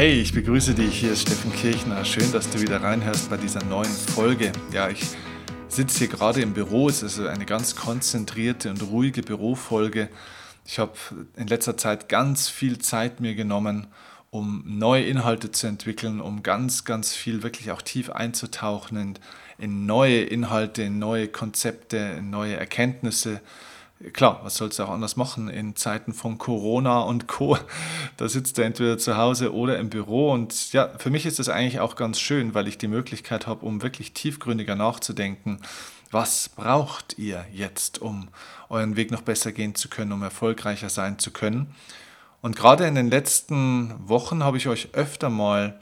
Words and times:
Hey, 0.00 0.18
ich 0.18 0.32
begrüße 0.32 0.72
dich. 0.72 0.98
Hier 0.98 1.12
ist 1.12 1.20
Steffen 1.20 1.52
Kirchner. 1.52 2.06
Schön, 2.06 2.32
dass 2.32 2.48
du 2.48 2.58
wieder 2.58 2.82
reinhörst 2.82 3.28
bei 3.28 3.36
dieser 3.36 3.62
neuen 3.64 3.92
Folge. 3.92 4.50
Ja, 4.72 4.88
ich 4.88 5.02
sitze 5.68 5.98
hier 5.98 6.08
gerade 6.08 6.40
im 6.40 6.54
Büro. 6.54 6.88
Es 6.88 7.02
ist 7.02 7.20
eine 7.20 7.44
ganz 7.44 7.76
konzentrierte 7.76 8.70
und 8.70 8.82
ruhige 8.84 9.20
Bürofolge. 9.20 10.08
Ich 10.64 10.78
habe 10.78 10.92
in 11.36 11.48
letzter 11.48 11.76
Zeit 11.76 12.08
ganz 12.08 12.48
viel 12.48 12.78
Zeit 12.78 13.20
mir 13.20 13.34
genommen, 13.34 13.88
um 14.30 14.64
neue 14.66 15.04
Inhalte 15.04 15.50
zu 15.50 15.66
entwickeln, 15.66 16.22
um 16.22 16.42
ganz, 16.42 16.86
ganz 16.86 17.12
viel 17.14 17.42
wirklich 17.42 17.70
auch 17.70 17.82
tief 17.82 18.08
einzutauchen 18.08 18.96
in, 18.96 19.14
in 19.58 19.84
neue 19.84 20.22
Inhalte, 20.22 20.82
in 20.82 20.98
neue 20.98 21.28
Konzepte, 21.28 21.98
in 22.16 22.30
neue 22.30 22.56
Erkenntnisse 22.56 23.42
klar, 24.12 24.40
was 24.42 24.56
sollst 24.56 24.78
du 24.78 24.84
auch 24.84 24.90
anders 24.90 25.16
machen 25.16 25.48
in 25.48 25.76
Zeiten 25.76 26.12
von 26.12 26.38
Corona 26.38 27.00
und 27.00 27.28
Co. 27.28 27.58
Da 28.16 28.28
sitzt 28.28 28.58
du 28.58 28.62
entweder 28.62 28.98
zu 28.98 29.16
Hause 29.16 29.54
oder 29.54 29.78
im 29.78 29.90
Büro. 29.90 30.32
Und 30.32 30.72
ja, 30.72 30.88
für 30.98 31.10
mich 31.10 31.26
ist 31.26 31.38
das 31.38 31.48
eigentlich 31.48 31.80
auch 31.80 31.96
ganz 31.96 32.18
schön, 32.20 32.54
weil 32.54 32.68
ich 32.68 32.78
die 32.78 32.88
Möglichkeit 32.88 33.46
habe, 33.46 33.64
um 33.66 33.82
wirklich 33.82 34.12
tiefgründiger 34.12 34.74
nachzudenken. 34.74 35.60
Was 36.10 36.48
braucht 36.48 37.18
ihr 37.18 37.46
jetzt, 37.52 38.00
um 38.00 38.28
euren 38.68 38.96
Weg 38.96 39.10
noch 39.10 39.22
besser 39.22 39.52
gehen 39.52 39.74
zu 39.74 39.88
können, 39.88 40.12
um 40.12 40.22
erfolgreicher 40.22 40.88
sein 40.88 41.18
zu 41.18 41.30
können? 41.30 41.74
Und 42.42 42.56
gerade 42.56 42.86
in 42.86 42.94
den 42.94 43.10
letzten 43.10 43.94
Wochen 44.08 44.42
habe 44.42 44.56
ich 44.56 44.66
euch 44.66 44.88
öfter 44.94 45.28
mal 45.28 45.78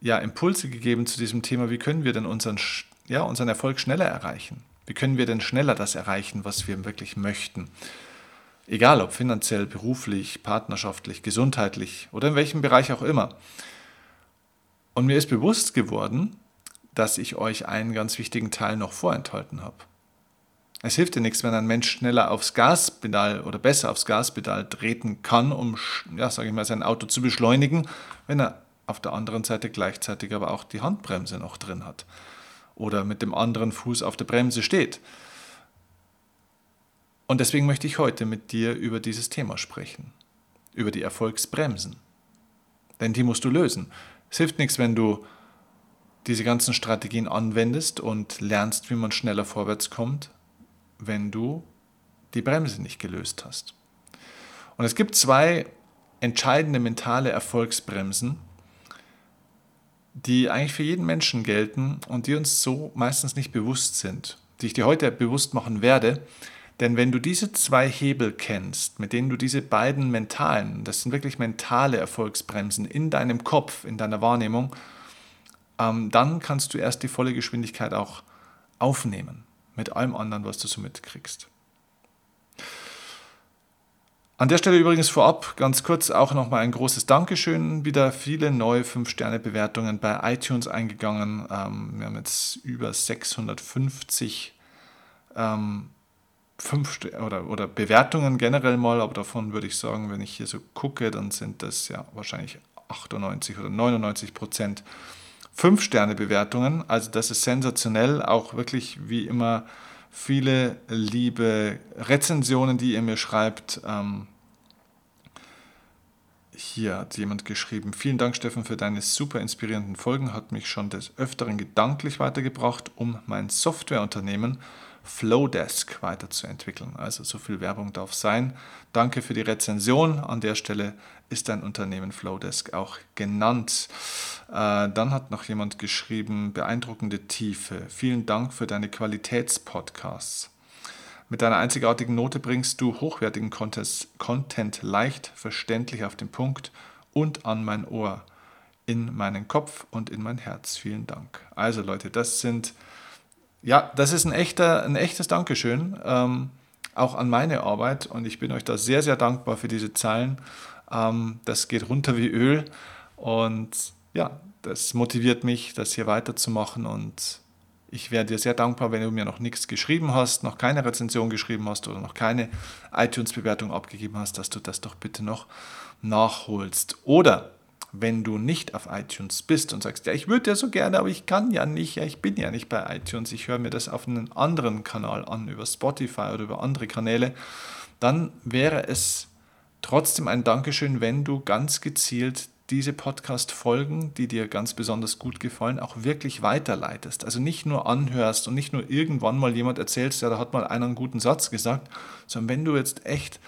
ja, 0.00 0.18
Impulse 0.18 0.70
gegeben 0.70 1.06
zu 1.06 1.18
diesem 1.18 1.42
Thema, 1.42 1.70
wie 1.70 1.78
können 1.78 2.04
wir 2.04 2.12
denn 2.12 2.26
unseren, 2.26 2.58
ja, 3.06 3.22
unseren 3.22 3.48
Erfolg 3.48 3.78
schneller 3.80 4.06
erreichen? 4.06 4.64
Wie 4.88 4.94
können 4.94 5.18
wir 5.18 5.26
denn 5.26 5.42
schneller 5.42 5.74
das 5.74 5.94
erreichen, 5.94 6.46
was 6.46 6.66
wir 6.66 6.82
wirklich 6.86 7.18
möchten? 7.18 7.68
Egal 8.66 9.02
ob 9.02 9.12
finanziell, 9.12 9.66
beruflich, 9.66 10.42
partnerschaftlich, 10.42 11.22
gesundheitlich 11.22 12.08
oder 12.10 12.28
in 12.28 12.34
welchem 12.34 12.62
Bereich 12.62 12.90
auch 12.90 13.02
immer. 13.02 13.36
Und 14.94 15.04
mir 15.04 15.18
ist 15.18 15.28
bewusst 15.28 15.74
geworden, 15.74 16.36
dass 16.94 17.18
ich 17.18 17.36
euch 17.36 17.68
einen 17.68 17.92
ganz 17.92 18.18
wichtigen 18.18 18.50
Teil 18.50 18.78
noch 18.78 18.92
vorenthalten 18.92 19.60
habe. 19.60 19.76
Es 20.80 20.94
hilft 20.94 21.16
dir 21.16 21.20
nichts, 21.20 21.44
wenn 21.44 21.52
ein 21.52 21.66
Mensch 21.66 21.90
schneller 21.90 22.30
aufs 22.30 22.54
Gaspedal 22.54 23.42
oder 23.42 23.58
besser 23.58 23.90
aufs 23.90 24.06
Gaspedal 24.06 24.70
treten 24.70 25.20
kann, 25.20 25.52
um, 25.52 25.76
ja, 26.16 26.30
sage 26.30 26.48
ich 26.48 26.54
mal, 26.54 26.64
sein 26.64 26.82
Auto 26.82 27.06
zu 27.06 27.20
beschleunigen, 27.20 27.86
wenn 28.26 28.40
er 28.40 28.62
auf 28.86 29.00
der 29.00 29.12
anderen 29.12 29.44
Seite 29.44 29.68
gleichzeitig 29.68 30.32
aber 30.32 30.50
auch 30.50 30.64
die 30.64 30.80
Handbremse 30.80 31.36
noch 31.36 31.58
drin 31.58 31.84
hat 31.84 32.06
oder 32.78 33.04
mit 33.04 33.22
dem 33.22 33.34
anderen 33.34 33.72
Fuß 33.72 34.02
auf 34.02 34.16
der 34.16 34.24
Bremse 34.24 34.62
steht. 34.62 35.00
Und 37.26 37.40
deswegen 37.40 37.66
möchte 37.66 37.86
ich 37.86 37.98
heute 37.98 38.24
mit 38.24 38.52
dir 38.52 38.74
über 38.74 39.00
dieses 39.00 39.28
Thema 39.28 39.58
sprechen, 39.58 40.12
über 40.74 40.90
die 40.90 41.02
Erfolgsbremsen. 41.02 41.96
Denn 43.00 43.12
die 43.12 43.22
musst 43.22 43.44
du 43.44 43.50
lösen. 43.50 43.92
Es 44.30 44.38
hilft 44.38 44.58
nichts, 44.58 44.78
wenn 44.78 44.94
du 44.94 45.24
diese 46.26 46.44
ganzen 46.44 46.72
Strategien 46.72 47.28
anwendest 47.28 48.00
und 48.00 48.40
lernst, 48.40 48.90
wie 48.90 48.94
man 48.94 49.12
schneller 49.12 49.44
vorwärts 49.44 49.90
kommt, 49.90 50.30
wenn 50.98 51.30
du 51.30 51.64
die 52.34 52.42
Bremse 52.42 52.80
nicht 52.80 52.98
gelöst 52.98 53.44
hast. 53.44 53.74
Und 54.76 54.84
es 54.84 54.94
gibt 54.94 55.14
zwei 55.14 55.66
entscheidende 56.20 56.78
mentale 56.78 57.30
Erfolgsbremsen, 57.30 58.38
die 60.26 60.50
eigentlich 60.50 60.72
für 60.72 60.82
jeden 60.82 61.06
Menschen 61.06 61.44
gelten 61.44 62.00
und 62.08 62.26
die 62.26 62.34
uns 62.34 62.62
so 62.62 62.90
meistens 62.94 63.36
nicht 63.36 63.52
bewusst 63.52 63.96
sind, 63.96 64.38
die 64.60 64.66
ich 64.66 64.72
dir 64.72 64.86
heute 64.86 65.10
bewusst 65.12 65.54
machen 65.54 65.82
werde. 65.82 66.22
Denn 66.80 66.96
wenn 66.96 67.12
du 67.12 67.18
diese 67.18 67.52
zwei 67.52 67.88
Hebel 67.88 68.32
kennst, 68.32 69.00
mit 69.00 69.12
denen 69.12 69.28
du 69.28 69.36
diese 69.36 69.62
beiden 69.62 70.10
mentalen, 70.10 70.84
das 70.84 71.02
sind 71.02 71.12
wirklich 71.12 71.38
mentale 71.38 71.96
Erfolgsbremsen 71.96 72.84
in 72.84 73.10
deinem 73.10 73.44
Kopf, 73.44 73.84
in 73.84 73.96
deiner 73.96 74.20
Wahrnehmung, 74.20 74.74
ähm, 75.78 76.10
dann 76.10 76.40
kannst 76.40 76.74
du 76.74 76.78
erst 76.78 77.02
die 77.02 77.08
volle 77.08 77.34
Geschwindigkeit 77.34 77.94
auch 77.94 78.22
aufnehmen 78.78 79.44
mit 79.76 79.92
allem 79.94 80.14
anderen, 80.14 80.44
was 80.44 80.58
du 80.58 80.68
so 80.68 80.80
mitkriegst. 80.80 81.48
An 84.40 84.46
der 84.48 84.58
Stelle 84.58 84.78
übrigens 84.78 85.08
vorab 85.08 85.56
ganz 85.56 85.82
kurz 85.82 86.12
auch 86.12 86.32
nochmal 86.32 86.60
ein 86.60 86.70
großes 86.70 87.06
Dankeschön. 87.06 87.84
Wieder 87.84 88.12
viele 88.12 88.52
neue 88.52 88.82
5-Sterne-Bewertungen 88.82 89.98
bei 89.98 90.32
iTunes 90.32 90.68
eingegangen. 90.68 91.48
Ähm, 91.50 91.94
wir 91.96 92.06
haben 92.06 92.14
jetzt 92.14 92.54
über 92.62 92.94
650 92.94 94.54
ähm, 95.34 95.90
fünf 96.56 97.00
oder, 97.20 97.48
oder 97.48 97.66
Bewertungen 97.66 98.38
generell 98.38 98.76
mal, 98.76 99.00
aber 99.00 99.12
davon 99.12 99.52
würde 99.52 99.66
ich 99.66 99.76
sagen, 99.76 100.08
wenn 100.12 100.20
ich 100.20 100.36
hier 100.36 100.46
so 100.46 100.60
gucke, 100.72 101.10
dann 101.10 101.32
sind 101.32 101.64
das 101.64 101.88
ja 101.88 102.04
wahrscheinlich 102.14 102.58
98 102.86 103.58
oder 103.58 103.70
99 103.70 104.34
Prozent 104.34 104.84
5-Sterne-Bewertungen. 105.56 106.84
Also 106.86 107.10
das 107.10 107.32
ist 107.32 107.42
sensationell, 107.42 108.22
auch 108.22 108.54
wirklich 108.54 109.00
wie 109.08 109.26
immer 109.26 109.66
viele 110.10 110.76
liebe 110.88 111.78
Rezensionen, 111.96 112.78
die 112.78 112.94
ihr 112.94 113.02
mir 113.02 113.16
schreibt. 113.16 113.80
Ähm, 113.86 114.26
hier 116.54 116.98
hat 116.98 117.16
jemand 117.16 117.44
geschrieben, 117.44 117.92
vielen 117.92 118.18
Dank 118.18 118.34
Steffen 118.34 118.64
für 118.64 118.76
deine 118.76 119.00
super 119.00 119.40
inspirierenden 119.40 119.94
Folgen, 119.94 120.32
hat 120.32 120.50
mich 120.50 120.68
schon 120.68 120.90
des 120.90 121.16
Öfteren 121.16 121.56
gedanklich 121.56 122.18
weitergebracht, 122.18 122.90
um 122.96 123.18
mein 123.26 123.48
Softwareunternehmen 123.48 124.58
Flowdesk 125.08 126.02
weiterzuentwickeln. 126.02 126.94
Also 126.96 127.24
so 127.24 127.38
viel 127.38 127.60
Werbung 127.60 127.92
darf 127.92 128.12
sein. 128.14 128.54
Danke 128.92 129.22
für 129.22 129.34
die 129.34 129.40
Rezension. 129.40 130.18
An 130.18 130.40
der 130.40 130.54
Stelle 130.54 130.94
ist 131.30 131.48
dein 131.48 131.62
Unternehmen 131.62 132.12
Flowdesk 132.12 132.74
auch 132.74 132.98
genannt. 133.14 133.88
Äh, 134.48 134.88
dann 134.88 135.10
hat 135.10 135.30
noch 135.30 135.44
jemand 135.44 135.78
geschrieben, 135.78 136.52
beeindruckende 136.52 137.26
Tiefe. 137.26 137.86
Vielen 137.88 138.26
Dank 138.26 138.52
für 138.52 138.66
deine 138.66 138.88
Qualitätspodcasts. 138.88 140.50
Mit 141.30 141.42
deiner 141.42 141.56
einzigartigen 141.56 142.14
Note 142.14 142.38
bringst 142.38 142.80
du 142.80 143.00
hochwertigen 143.00 143.50
Content 143.50 144.82
leicht 144.82 145.32
verständlich 145.34 146.04
auf 146.04 146.16
den 146.16 146.28
Punkt 146.28 146.72
und 147.12 147.44
an 147.44 147.64
mein 147.64 147.86
Ohr, 147.86 148.24
in 148.86 149.14
meinen 149.14 149.46
Kopf 149.46 149.86
und 149.90 150.08
in 150.08 150.22
mein 150.22 150.38
Herz. 150.38 150.78
Vielen 150.78 151.06
Dank. 151.06 151.40
Also 151.54 151.82
Leute, 151.82 152.08
das 152.08 152.40
sind 152.40 152.72
ja, 153.62 153.90
das 153.96 154.12
ist 154.12 154.24
ein, 154.24 154.32
echter, 154.32 154.84
ein 154.84 154.96
echtes 154.96 155.28
Dankeschön, 155.28 155.98
ähm, 156.04 156.50
auch 156.94 157.14
an 157.14 157.28
meine 157.28 157.62
Arbeit. 157.62 158.06
Und 158.06 158.26
ich 158.26 158.38
bin 158.38 158.52
euch 158.52 158.64
da 158.64 158.78
sehr, 158.78 159.02
sehr 159.02 159.16
dankbar 159.16 159.56
für 159.56 159.68
diese 159.68 159.92
Zeilen. 159.94 160.40
Ähm, 160.90 161.40
das 161.44 161.68
geht 161.68 161.88
runter 161.88 162.16
wie 162.16 162.28
Öl. 162.28 162.64
Und 163.16 163.92
ja, 164.14 164.40
das 164.62 164.94
motiviert 164.94 165.44
mich, 165.44 165.74
das 165.74 165.94
hier 165.94 166.06
weiterzumachen. 166.06 166.86
Und 166.86 167.40
ich 167.90 168.10
wäre 168.10 168.24
dir 168.24 168.38
sehr 168.38 168.54
dankbar, 168.54 168.92
wenn 168.92 169.02
du 169.02 169.10
mir 169.10 169.24
noch 169.24 169.38
nichts 169.38 169.66
geschrieben 169.66 170.14
hast, 170.14 170.42
noch 170.44 170.58
keine 170.58 170.84
Rezension 170.84 171.30
geschrieben 171.30 171.68
hast 171.68 171.88
oder 171.88 172.00
noch 172.00 172.14
keine 172.14 172.48
iTunes-Bewertung 172.92 173.72
abgegeben 173.72 174.18
hast, 174.18 174.38
dass 174.38 174.50
du 174.50 174.60
das 174.60 174.80
doch 174.80 174.94
bitte 174.94 175.24
noch 175.24 175.46
nachholst. 176.02 176.96
Oder 177.04 177.52
wenn 178.00 178.24
du 178.24 178.38
nicht 178.38 178.74
auf 178.74 178.88
iTunes 178.90 179.42
bist 179.42 179.72
und 179.72 179.82
sagst, 179.82 180.06
ja, 180.06 180.12
ich 180.12 180.28
würde 180.28 180.50
ja 180.50 180.56
so 180.56 180.70
gerne, 180.70 180.98
aber 180.98 181.08
ich 181.08 181.26
kann 181.26 181.50
ja 181.50 181.66
nicht, 181.66 181.96
ja, 181.96 182.04
ich 182.04 182.20
bin 182.22 182.36
ja 182.36 182.50
nicht 182.50 182.68
bei 182.68 182.96
iTunes, 182.96 183.32
ich 183.32 183.48
höre 183.48 183.58
mir 183.58 183.70
das 183.70 183.88
auf 183.88 184.06
einem 184.06 184.30
anderen 184.34 184.84
Kanal 184.84 185.24
an, 185.24 185.48
über 185.48 185.66
Spotify 185.66 186.32
oder 186.34 186.44
über 186.44 186.62
andere 186.62 186.86
Kanäle, 186.86 187.34
dann 188.00 188.32
wäre 188.44 188.88
es 188.88 189.28
trotzdem 189.82 190.28
ein 190.28 190.44
Dankeschön, 190.44 191.00
wenn 191.00 191.24
du 191.24 191.40
ganz 191.40 191.80
gezielt 191.80 192.48
diese 192.70 192.92
Podcast-Folgen, 192.92 194.12
die 194.14 194.28
dir 194.28 194.46
ganz 194.46 194.74
besonders 194.74 195.18
gut 195.18 195.40
gefallen, 195.40 195.80
auch 195.80 196.02
wirklich 196.02 196.42
weiterleitest. 196.42 197.24
Also 197.24 197.40
nicht 197.40 197.64
nur 197.64 197.86
anhörst 197.86 198.46
und 198.46 198.54
nicht 198.54 198.74
nur 198.74 198.90
irgendwann 198.90 199.38
mal 199.38 199.56
jemand 199.56 199.78
erzählst, 199.78 200.20
ja, 200.20 200.28
da 200.28 200.38
hat 200.38 200.52
mal 200.52 200.66
einer 200.66 200.84
einen 200.84 200.94
guten 200.94 201.18
Satz 201.18 201.50
gesagt, 201.50 201.88
sondern 202.26 202.50
wenn 202.50 202.64
du 202.66 202.76
jetzt 202.76 203.06
echt 203.06 203.40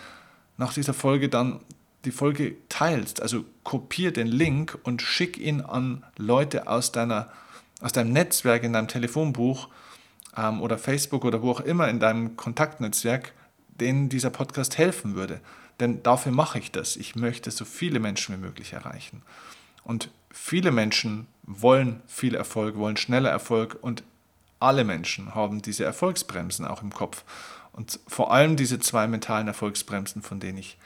nach 0.56 0.72
dieser 0.72 0.94
Folge 0.94 1.28
dann 1.28 1.60
die 2.04 2.12
Folge 2.12 2.56
teilst, 2.68 3.20
also 3.20 3.44
kopier 3.62 4.12
den 4.12 4.26
Link 4.26 4.78
und 4.84 5.02
schick 5.02 5.38
ihn 5.38 5.60
an 5.60 6.04
Leute 6.16 6.66
aus, 6.66 6.92
deiner, 6.92 7.30
aus 7.80 7.92
deinem 7.92 8.12
Netzwerk, 8.12 8.62
in 8.62 8.72
deinem 8.72 8.88
Telefonbuch 8.88 9.68
ähm, 10.36 10.62
oder 10.62 10.78
Facebook 10.78 11.24
oder 11.24 11.42
wo 11.42 11.50
auch 11.50 11.60
immer 11.60 11.88
in 11.88 12.00
deinem 12.00 12.36
Kontaktnetzwerk, 12.36 13.32
denen 13.68 14.08
dieser 14.08 14.30
Podcast 14.30 14.78
helfen 14.78 15.14
würde. 15.14 15.40
Denn 15.78 16.02
dafür 16.02 16.32
mache 16.32 16.58
ich 16.58 16.72
das. 16.72 16.96
Ich 16.96 17.16
möchte 17.16 17.50
so 17.50 17.64
viele 17.64 18.00
Menschen 18.00 18.34
wie 18.36 18.40
möglich 18.40 18.72
erreichen. 18.72 19.22
Und 19.84 20.10
viele 20.30 20.72
Menschen 20.72 21.26
wollen 21.42 22.02
viel 22.06 22.34
Erfolg, 22.34 22.76
wollen 22.76 22.96
schneller 22.96 23.30
Erfolg 23.30 23.78
und 23.80 24.02
alle 24.58 24.84
Menschen 24.84 25.34
haben 25.34 25.62
diese 25.62 25.84
Erfolgsbremsen 25.84 26.66
auch 26.66 26.82
im 26.82 26.92
Kopf. 26.92 27.24
Und 27.72 27.98
vor 28.06 28.32
allem 28.32 28.56
diese 28.56 28.78
zwei 28.78 29.06
mentalen 29.06 29.48
Erfolgsbremsen, 29.48 30.22
von 30.22 30.38
denen 30.38 30.58
ich 30.58 30.76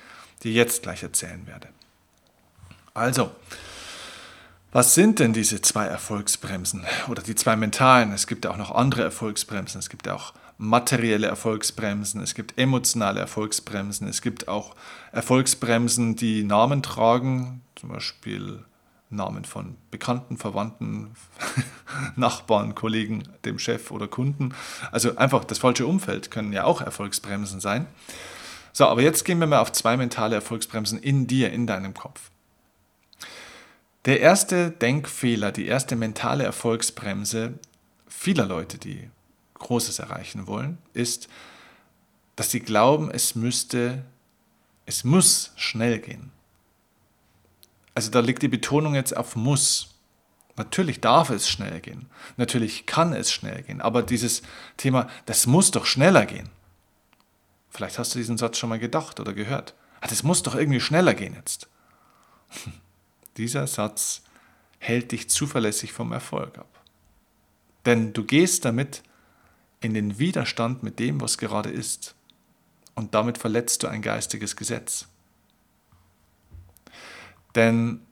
dir 0.42 0.52
jetzt 0.52 0.82
gleich 0.82 1.02
erzählen 1.02 1.46
werde. 1.46 1.68
Also, 2.92 3.32
was 4.72 4.94
sind 4.94 5.20
denn 5.20 5.32
diese 5.32 5.60
zwei 5.60 5.86
Erfolgsbremsen 5.86 6.84
oder 7.08 7.22
die 7.22 7.34
zwei 7.34 7.56
mentalen? 7.56 8.12
Es 8.12 8.26
gibt 8.26 8.44
ja 8.44 8.50
auch 8.50 8.56
noch 8.56 8.72
andere 8.72 9.02
Erfolgsbremsen. 9.02 9.78
Es 9.78 9.88
gibt 9.88 10.06
ja 10.06 10.14
auch 10.14 10.34
materielle 10.58 11.26
Erfolgsbremsen, 11.26 12.20
es 12.20 12.34
gibt 12.34 12.58
emotionale 12.58 13.20
Erfolgsbremsen, 13.20 14.08
es 14.08 14.22
gibt 14.22 14.48
auch 14.48 14.74
Erfolgsbremsen, 15.12 16.16
die 16.16 16.44
Namen 16.44 16.82
tragen, 16.82 17.62
zum 17.74 17.88
Beispiel 17.90 18.64
Namen 19.10 19.44
von 19.44 19.76
Bekannten, 19.90 20.36
Verwandten, 20.36 21.14
Nachbarn, 22.16 22.74
Kollegen, 22.74 23.24
dem 23.44 23.58
Chef 23.58 23.90
oder 23.90 24.08
Kunden. 24.08 24.54
Also 24.92 25.16
einfach 25.16 25.44
das 25.44 25.58
falsche 25.58 25.86
Umfeld 25.86 26.30
können 26.30 26.52
ja 26.52 26.64
auch 26.64 26.80
Erfolgsbremsen 26.80 27.60
sein. 27.60 27.86
So, 28.76 28.86
aber 28.86 29.02
jetzt 29.02 29.24
gehen 29.24 29.38
wir 29.38 29.46
mal 29.46 29.60
auf 29.60 29.70
zwei 29.70 29.96
mentale 29.96 30.34
Erfolgsbremsen 30.34 30.98
in 30.98 31.28
dir, 31.28 31.52
in 31.52 31.68
deinem 31.68 31.94
Kopf. 31.94 32.30
Der 34.04 34.18
erste 34.18 34.72
Denkfehler, 34.72 35.52
die 35.52 35.66
erste 35.66 35.94
mentale 35.94 36.42
Erfolgsbremse 36.42 37.54
vieler 38.08 38.46
Leute, 38.46 38.76
die 38.76 39.08
Großes 39.54 40.00
erreichen 40.00 40.48
wollen, 40.48 40.78
ist, 40.92 41.28
dass 42.34 42.50
sie 42.50 42.60
glauben, 42.60 43.12
es 43.12 43.36
müsste, 43.36 44.04
es 44.86 45.04
muss 45.04 45.52
schnell 45.54 46.00
gehen. 46.00 46.32
Also 47.94 48.10
da 48.10 48.18
liegt 48.18 48.42
die 48.42 48.48
Betonung 48.48 48.96
jetzt 48.96 49.16
auf 49.16 49.36
muss. 49.36 49.94
Natürlich 50.56 51.00
darf 51.00 51.30
es 51.30 51.48
schnell 51.48 51.80
gehen. 51.80 52.06
Natürlich 52.36 52.86
kann 52.86 53.12
es 53.12 53.32
schnell 53.32 53.62
gehen. 53.62 53.80
Aber 53.80 54.02
dieses 54.02 54.42
Thema, 54.76 55.08
das 55.26 55.46
muss 55.46 55.70
doch 55.70 55.86
schneller 55.86 56.26
gehen. 56.26 56.50
Vielleicht 57.74 57.98
hast 57.98 58.14
du 58.14 58.18
diesen 58.18 58.38
Satz 58.38 58.56
schon 58.58 58.68
mal 58.68 58.78
gedacht 58.78 59.18
oder 59.18 59.32
gehört. 59.32 59.74
Ah, 60.00 60.06
das 60.06 60.22
muss 60.22 60.44
doch 60.44 60.54
irgendwie 60.54 60.80
schneller 60.80 61.12
gehen 61.12 61.34
jetzt. 61.34 61.68
Dieser 63.36 63.66
Satz 63.66 64.22
hält 64.78 65.10
dich 65.10 65.28
zuverlässig 65.28 65.92
vom 65.92 66.12
Erfolg 66.12 66.56
ab. 66.56 66.68
Denn 67.84 68.12
du 68.12 68.24
gehst 68.24 68.64
damit 68.64 69.02
in 69.80 69.92
den 69.92 70.20
Widerstand 70.20 70.84
mit 70.84 71.00
dem, 71.00 71.20
was 71.20 71.36
gerade 71.36 71.68
ist. 71.68 72.14
Und 72.94 73.14
damit 73.14 73.38
verletzt 73.38 73.82
du 73.82 73.88
ein 73.88 74.02
geistiges 74.02 74.54
Gesetz. 74.54 75.08
Denn 77.56 78.02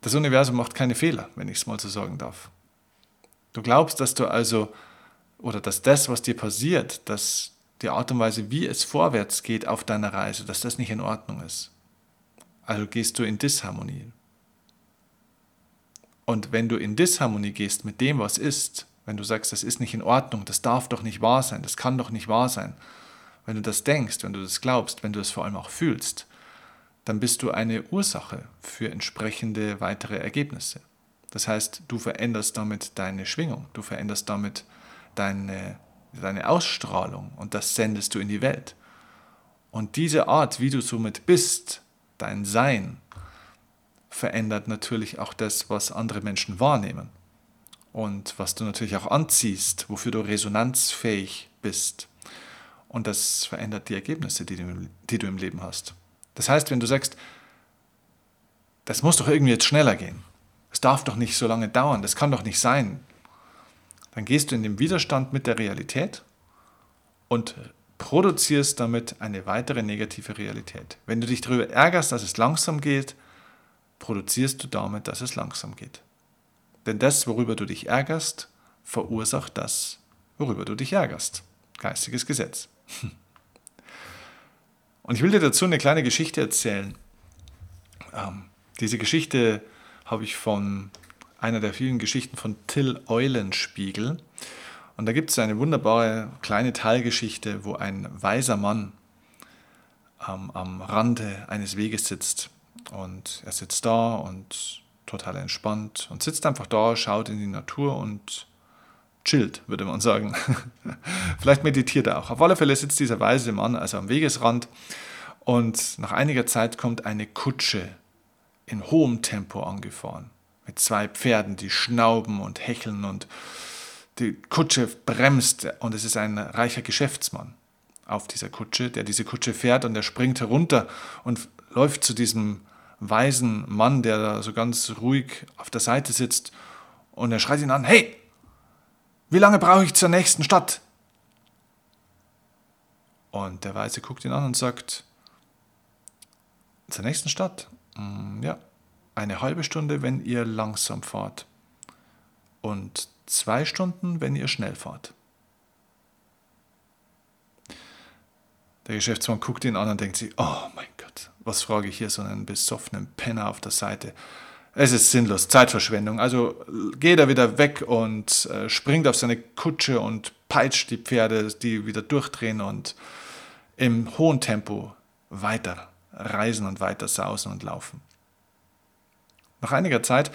das 0.00 0.14
Universum 0.14 0.56
macht 0.56 0.74
keine 0.74 0.96
Fehler, 0.96 1.30
wenn 1.36 1.46
ich 1.46 1.58
es 1.58 1.66
mal 1.66 1.78
so 1.78 1.88
sagen 1.88 2.18
darf. 2.18 2.50
Du 3.52 3.62
glaubst, 3.62 4.00
dass 4.00 4.14
du 4.14 4.26
also, 4.26 4.72
oder 5.38 5.60
dass 5.60 5.82
das, 5.82 6.08
was 6.08 6.22
dir 6.22 6.36
passiert, 6.36 7.08
dass 7.08 7.52
die 7.82 7.88
Art 7.88 8.10
und 8.10 8.18
Weise, 8.18 8.50
wie 8.50 8.66
es 8.66 8.84
vorwärts 8.84 9.42
geht 9.42 9.66
auf 9.66 9.84
deiner 9.84 10.12
Reise, 10.12 10.44
dass 10.44 10.60
das 10.60 10.78
nicht 10.78 10.90
in 10.90 11.00
Ordnung 11.00 11.42
ist. 11.42 11.70
Also 12.64 12.86
gehst 12.86 13.18
du 13.18 13.24
in 13.24 13.38
Disharmonie. 13.38 14.12
Und 16.24 16.52
wenn 16.52 16.68
du 16.68 16.76
in 16.76 16.96
Disharmonie 16.96 17.52
gehst 17.52 17.84
mit 17.84 18.00
dem, 18.00 18.18
was 18.18 18.38
ist, 18.38 18.86
wenn 19.04 19.16
du 19.16 19.24
sagst, 19.24 19.52
das 19.52 19.64
ist 19.64 19.80
nicht 19.80 19.94
in 19.94 20.02
Ordnung, 20.02 20.44
das 20.44 20.62
darf 20.62 20.88
doch 20.88 21.02
nicht 21.02 21.20
wahr 21.20 21.42
sein, 21.42 21.62
das 21.62 21.76
kann 21.76 21.98
doch 21.98 22.10
nicht 22.10 22.28
wahr 22.28 22.48
sein, 22.48 22.74
wenn 23.44 23.56
du 23.56 23.62
das 23.62 23.82
denkst, 23.82 24.22
wenn 24.22 24.32
du 24.32 24.40
das 24.40 24.60
glaubst, 24.60 25.02
wenn 25.02 25.12
du 25.12 25.20
es 25.20 25.30
vor 25.30 25.44
allem 25.44 25.56
auch 25.56 25.70
fühlst, 25.70 26.26
dann 27.04 27.18
bist 27.18 27.42
du 27.42 27.50
eine 27.50 27.82
Ursache 27.90 28.44
für 28.60 28.90
entsprechende 28.90 29.80
weitere 29.80 30.18
Ergebnisse. 30.18 30.80
Das 31.30 31.48
heißt, 31.48 31.82
du 31.88 31.98
veränderst 31.98 32.56
damit 32.56 32.92
deine 32.98 33.26
Schwingung, 33.26 33.66
du 33.72 33.82
veränderst 33.82 34.28
damit 34.28 34.64
deine, 35.14 35.78
deine 36.20 36.48
Ausstrahlung 36.48 37.32
und 37.36 37.54
das 37.54 37.74
sendest 37.74 38.14
du 38.14 38.18
in 38.18 38.28
die 38.28 38.42
Welt. 38.42 38.74
Und 39.70 39.96
diese 39.96 40.28
Art, 40.28 40.60
wie 40.60 40.70
du 40.70 40.80
somit 40.80 41.24
bist, 41.24 41.82
dein 42.18 42.44
Sein, 42.44 42.98
verändert 44.10 44.68
natürlich 44.68 45.18
auch 45.18 45.32
das, 45.32 45.70
was 45.70 45.90
andere 45.90 46.20
Menschen 46.20 46.60
wahrnehmen. 46.60 47.08
Und 47.92 48.34
was 48.38 48.54
du 48.54 48.64
natürlich 48.64 48.96
auch 48.96 49.10
anziehst, 49.10 49.88
wofür 49.88 50.12
du 50.12 50.20
resonanzfähig 50.20 51.50
bist. 51.60 52.08
Und 52.88 53.06
das 53.06 53.46
verändert 53.46 53.88
die 53.88 53.94
Ergebnisse, 53.94 54.44
die 54.44 54.56
du, 54.56 54.88
die 55.08 55.18
du 55.18 55.26
im 55.26 55.38
Leben 55.38 55.62
hast. 55.62 55.94
Das 56.34 56.48
heißt, 56.48 56.70
wenn 56.70 56.80
du 56.80 56.86
sagst, 56.86 57.16
das 58.84 59.02
muss 59.02 59.16
doch 59.16 59.28
irgendwie 59.28 59.52
jetzt 59.52 59.64
schneller 59.64 59.96
gehen, 59.96 60.22
es 60.70 60.80
darf 60.80 61.04
doch 61.04 61.16
nicht 61.16 61.36
so 61.36 61.46
lange 61.46 61.68
dauern, 61.68 62.02
das 62.02 62.16
kann 62.16 62.30
doch 62.30 62.42
nicht 62.42 62.58
sein, 62.58 63.00
dann 64.12 64.24
gehst 64.24 64.50
du 64.50 64.54
in 64.54 64.62
den 64.62 64.78
Widerstand 64.78 65.32
mit 65.32 65.46
der 65.46 65.58
Realität 65.58 66.22
und 67.28 67.54
produzierst 67.98 68.80
damit 68.80 69.16
eine 69.20 69.46
weitere 69.46 69.82
negative 69.82 70.36
Realität. 70.36 70.98
Wenn 71.06 71.20
du 71.20 71.26
dich 71.26 71.40
darüber 71.40 71.68
ärgerst, 71.70 72.12
dass 72.12 72.22
es 72.22 72.36
langsam 72.36 72.80
geht, 72.80 73.14
produzierst 73.98 74.62
du 74.62 74.68
damit, 74.68 75.08
dass 75.08 75.20
es 75.20 75.34
langsam 75.36 75.76
geht. 75.76 76.02
Denn 76.84 76.98
das, 76.98 77.26
worüber 77.26 77.54
du 77.54 77.64
dich 77.64 77.88
ärgerst, 77.88 78.48
verursacht 78.82 79.56
das, 79.56 80.00
worüber 80.36 80.64
du 80.64 80.74
dich 80.74 80.92
ärgerst. 80.92 81.44
Geistiges 81.78 82.26
Gesetz. 82.26 82.68
Und 85.02 85.14
ich 85.14 85.22
will 85.22 85.30
dir 85.30 85.40
dazu 85.40 85.64
eine 85.64 85.78
kleine 85.78 86.02
Geschichte 86.02 86.40
erzählen. 86.40 86.96
Ähm, 88.12 88.44
diese 88.80 88.98
Geschichte 88.98 89.62
habe 90.04 90.24
ich 90.24 90.36
von 90.36 90.90
einer 91.42 91.60
der 91.60 91.74
vielen 91.74 91.98
Geschichten 91.98 92.36
von 92.36 92.56
Till 92.66 93.00
Eulenspiegel. 93.06 94.18
Und 94.96 95.06
da 95.06 95.12
gibt 95.12 95.30
es 95.30 95.38
eine 95.38 95.58
wunderbare 95.58 96.30
kleine 96.40 96.72
Teilgeschichte, 96.72 97.64
wo 97.64 97.74
ein 97.74 98.08
weiser 98.12 98.56
Mann 98.56 98.92
ähm, 100.28 100.50
am 100.54 100.80
Rande 100.80 101.46
eines 101.48 101.76
Weges 101.76 102.06
sitzt. 102.06 102.50
Und 102.92 103.42
er 103.44 103.52
sitzt 103.52 103.84
da 103.84 104.14
und 104.14 104.82
total 105.06 105.36
entspannt 105.36 106.08
und 106.10 106.22
sitzt 106.22 106.46
einfach 106.46 106.66
da, 106.66 106.94
schaut 106.94 107.28
in 107.28 107.38
die 107.38 107.46
Natur 107.46 107.96
und 107.96 108.46
chillt, 109.24 109.62
würde 109.66 109.84
man 109.84 110.00
sagen. 110.00 110.34
Vielleicht 111.40 111.64
meditiert 111.64 112.06
er 112.06 112.18
auch. 112.18 112.30
Auf 112.30 112.40
alle 112.40 112.56
Fälle 112.56 112.76
sitzt 112.76 113.00
dieser 113.00 113.18
weise 113.18 113.52
Mann 113.52 113.74
also 113.74 113.98
am 113.98 114.08
Wegesrand 114.08 114.68
und 115.40 115.98
nach 115.98 116.12
einiger 116.12 116.46
Zeit 116.46 116.78
kommt 116.78 117.04
eine 117.04 117.26
Kutsche 117.26 117.88
in 118.66 118.90
hohem 118.90 119.22
Tempo 119.22 119.62
angefahren. 119.62 120.30
Mit 120.66 120.78
zwei 120.78 121.08
Pferden, 121.08 121.56
die 121.56 121.70
schnauben 121.70 122.40
und 122.40 122.66
hecheln 122.66 123.04
und 123.04 123.26
die 124.18 124.34
Kutsche 124.34 124.86
bremst 124.86 125.66
und 125.80 125.94
es 125.94 126.04
ist 126.04 126.16
ein 126.16 126.38
reicher 126.38 126.82
Geschäftsmann 126.82 127.54
auf 128.06 128.28
dieser 128.28 128.48
Kutsche, 128.48 128.90
der 128.90 129.04
diese 129.04 129.24
Kutsche 129.24 129.54
fährt 129.54 129.84
und 129.84 129.96
er 129.96 130.02
springt 130.02 130.40
herunter 130.40 130.86
und 131.24 131.48
läuft 131.70 132.04
zu 132.04 132.14
diesem 132.14 132.60
weisen 133.00 133.64
Mann, 133.68 134.02
der 134.02 134.18
da 134.18 134.42
so 134.42 134.52
ganz 134.52 134.92
ruhig 135.00 135.46
auf 135.56 135.70
der 135.70 135.80
Seite 135.80 136.12
sitzt 136.12 136.52
und 137.12 137.32
er 137.32 137.38
schreit 137.38 137.60
ihn 137.60 137.70
an, 137.70 137.84
hey, 137.84 138.16
wie 139.30 139.38
lange 139.38 139.58
brauche 139.58 139.84
ich 139.84 139.94
zur 139.94 140.08
nächsten 140.08 140.44
Stadt? 140.44 140.80
Und 143.30 143.64
der 143.64 143.74
Weise 143.74 144.02
guckt 144.02 144.24
ihn 144.24 144.32
an 144.32 144.44
und 144.44 144.56
sagt, 144.56 145.04
zur 146.90 147.04
nächsten 147.04 147.30
Stadt? 147.30 147.68
Mm, 147.96 148.42
ja, 148.42 148.58
eine 149.14 149.40
halbe 149.40 149.64
Stunde, 149.64 150.02
wenn 150.02 150.24
ihr 150.24 150.44
langsam 150.44 151.02
fahrt. 151.02 151.46
Und 152.60 153.08
zwei 153.26 153.64
Stunden, 153.64 154.20
wenn 154.20 154.36
ihr 154.36 154.48
schnell 154.48 154.74
fahrt. 154.74 155.14
Der 158.86 158.96
Geschäftsmann 158.96 159.40
guckt 159.40 159.64
ihn 159.64 159.76
an 159.76 159.88
und 159.88 160.00
denkt 160.00 160.16
sich, 160.16 160.32
oh 160.36 160.56
mein 160.74 160.86
Gott, 160.96 161.30
was 161.40 161.62
frage 161.62 161.88
ich 161.88 161.98
hier 161.98 162.10
so 162.10 162.22
einen 162.22 162.46
besoffenen 162.46 163.06
Penner 163.16 163.48
auf 163.48 163.60
der 163.60 163.70
Seite? 163.70 164.12
Es 164.74 164.92
ist 164.92 165.10
sinnlos, 165.10 165.48
Zeitverschwendung. 165.48 166.18
Also 166.18 166.64
geht 166.98 167.18
er 167.18 167.28
wieder 167.28 167.58
weg 167.58 167.84
und 167.86 168.46
äh, 168.46 168.68
springt 168.68 169.06
auf 169.06 169.16
seine 169.16 169.36
Kutsche 169.36 170.00
und 170.00 170.32
peitscht 170.48 170.90
die 170.90 170.96
Pferde, 170.96 171.48
die 171.48 171.86
wieder 171.86 172.02
durchdrehen 172.02 172.60
und 172.60 172.96
im 173.76 174.16
hohen 174.18 174.40
Tempo 174.40 174.94
weiter 175.28 175.88
reisen 176.12 176.66
und 176.66 176.80
weiter 176.80 177.08
sausen 177.08 177.52
und 177.52 177.62
laufen. 177.62 178.00
Nach 179.62 179.72
einiger 179.72 180.02
Zeit 180.02 180.32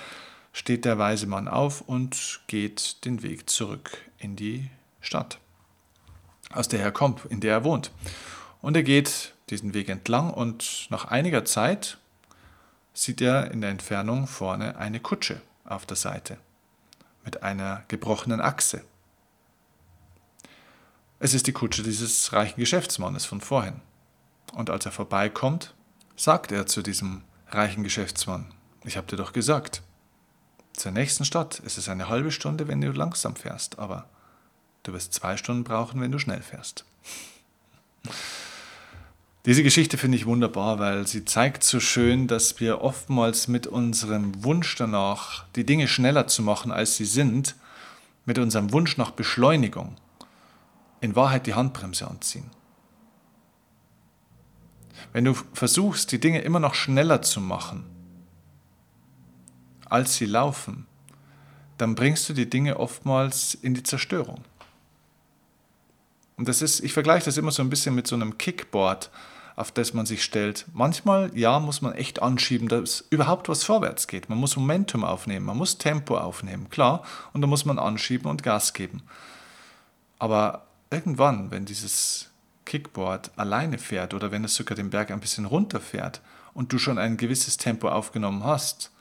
steht 0.53 0.85
der 0.85 0.97
weise 0.97 1.27
Mann 1.27 1.47
auf 1.47 1.81
und 1.81 2.39
geht 2.47 3.03
den 3.05 3.21
Weg 3.21 3.49
zurück 3.49 3.99
in 4.17 4.37
die 4.37 4.71
Stadt, 5.01 5.37
aus 6.51 6.69
der 6.69 6.79
er 6.79 6.91
kommt, 6.91 7.25
in 7.25 7.41
der 7.41 7.51
er 7.51 7.63
wohnt. 7.65 7.91
Und 8.61 8.75
er 8.75 8.83
geht 8.83 9.33
diesen 9.49 9.73
Weg 9.73 9.89
entlang 9.89 10.33
und 10.33 10.87
nach 10.89 11.05
einiger 11.05 11.43
Zeit 11.43 11.97
sieht 12.93 13.21
er 13.21 13.51
in 13.51 13.61
der 13.61 13.69
Entfernung 13.69 14.27
vorne 14.27 14.77
eine 14.77 14.99
Kutsche 14.99 15.41
auf 15.65 15.85
der 15.85 15.97
Seite 15.97 16.37
mit 17.25 17.43
einer 17.43 17.83
gebrochenen 17.89 18.39
Achse. 18.39 18.83
Es 21.19 21.33
ist 21.33 21.47
die 21.47 21.53
Kutsche 21.53 21.83
dieses 21.83 22.31
reichen 22.31 22.59
Geschäftsmannes 22.59 23.25
von 23.25 23.41
vorhin. 23.41 23.81
Und 24.53 24.69
als 24.69 24.85
er 24.85 24.91
vorbeikommt, 24.93 25.73
sagt 26.15 26.53
er 26.53 26.65
zu 26.65 26.81
diesem 26.81 27.23
reichen 27.49 27.83
Geschäftsmann, 27.83 28.53
ich 28.87 28.97
habe 28.97 29.07
dir 29.07 29.17
doch 29.17 29.33
gesagt, 29.33 29.83
zur 30.73 30.91
nächsten 30.91 31.25
Stadt 31.25 31.59
ist 31.59 31.77
es 31.77 31.89
eine 31.89 32.07
halbe 32.07 32.31
Stunde, 32.31 32.67
wenn 32.67 32.81
du 32.81 32.91
langsam 32.91 33.35
fährst, 33.35 33.79
aber 33.79 34.07
du 34.83 34.93
wirst 34.93 35.13
zwei 35.13 35.35
Stunden 35.35 35.63
brauchen, 35.63 35.99
wenn 35.99 36.11
du 36.11 36.19
schnell 36.19 36.41
fährst. 36.41 36.85
Diese 39.45 39.63
Geschichte 39.63 39.97
finde 39.97 40.17
ich 40.17 40.25
wunderbar, 40.25 40.79
weil 40.79 41.05
sie 41.07 41.25
zeigt 41.25 41.63
so 41.63 41.79
schön, 41.79 42.27
dass 42.27 42.59
wir 42.59 42.81
oftmals 42.81 43.47
mit 43.47 43.67
unserem 43.67 44.43
Wunsch 44.43 44.75
danach, 44.75 45.45
die 45.55 45.65
Dinge 45.65 45.87
schneller 45.87 46.27
zu 46.27 46.41
machen, 46.41 46.71
als 46.71 46.95
sie 46.95 47.05
sind, 47.05 47.55
mit 48.25 48.39
unserem 48.39 48.71
Wunsch 48.71 48.97
nach 48.97 49.11
Beschleunigung, 49.11 49.95
in 51.01 51.15
Wahrheit 51.15 51.47
die 51.47 51.53
Handbremse 51.53 52.07
anziehen. 52.07 52.49
Wenn 55.13 55.25
du 55.25 55.33
versuchst, 55.53 56.11
die 56.11 56.19
Dinge 56.19 56.41
immer 56.41 56.59
noch 56.59 56.73
schneller 56.73 57.21
zu 57.21 57.41
machen, 57.41 57.85
als 59.89 60.15
sie 60.15 60.25
laufen, 60.25 60.85
dann 61.77 61.95
bringst 61.95 62.27
du 62.29 62.33
die 62.33 62.49
Dinge 62.49 62.79
oftmals 62.79 63.53
in 63.53 63.73
die 63.73 63.83
Zerstörung. 63.83 64.43
Und 66.37 66.47
das 66.47 66.61
ist, 66.61 66.81
ich 66.81 66.93
vergleiche 66.93 67.25
das 67.25 67.37
immer 67.37 67.51
so 67.51 67.63
ein 67.63 67.69
bisschen 67.69 67.95
mit 67.95 68.07
so 68.07 68.15
einem 68.15 68.37
Kickboard, 68.37 69.09
auf 69.55 69.71
das 69.71 69.93
man 69.93 70.05
sich 70.05 70.23
stellt. 70.23 70.67
Manchmal, 70.73 71.31
ja, 71.35 71.59
muss 71.59 71.81
man 71.81 71.93
echt 71.93 72.21
anschieben, 72.21 72.67
dass 72.67 73.05
überhaupt 73.09 73.49
was 73.49 73.63
vorwärts 73.63 74.07
geht. 74.07 74.29
Man 74.29 74.37
muss 74.37 74.55
Momentum 74.55 75.03
aufnehmen, 75.03 75.47
man 75.47 75.57
muss 75.57 75.79
Tempo 75.79 76.17
aufnehmen, 76.17 76.69
klar, 76.69 77.03
und 77.33 77.41
da 77.41 77.47
muss 77.47 77.65
man 77.65 77.79
anschieben 77.79 78.29
und 78.29 78.43
Gas 78.43 78.73
geben. 78.73 79.01
Aber 80.19 80.67
irgendwann, 80.91 81.49
wenn 81.49 81.65
dieses 81.65 82.29
Kickboard 82.65 83.31
alleine 83.35 83.79
fährt 83.79 84.13
oder 84.13 84.31
wenn 84.31 84.43
es 84.43 84.55
sogar 84.55 84.75
den 84.75 84.91
Berg 84.91 85.09
ein 85.09 85.19
bisschen 85.19 85.45
runterfährt 85.45 86.21
und 86.53 86.71
du 86.71 86.77
schon 86.77 86.99
ein 86.99 87.17
gewisses 87.17 87.57
Tempo 87.57 87.89
aufgenommen 87.89 88.43
hast, 88.43 88.91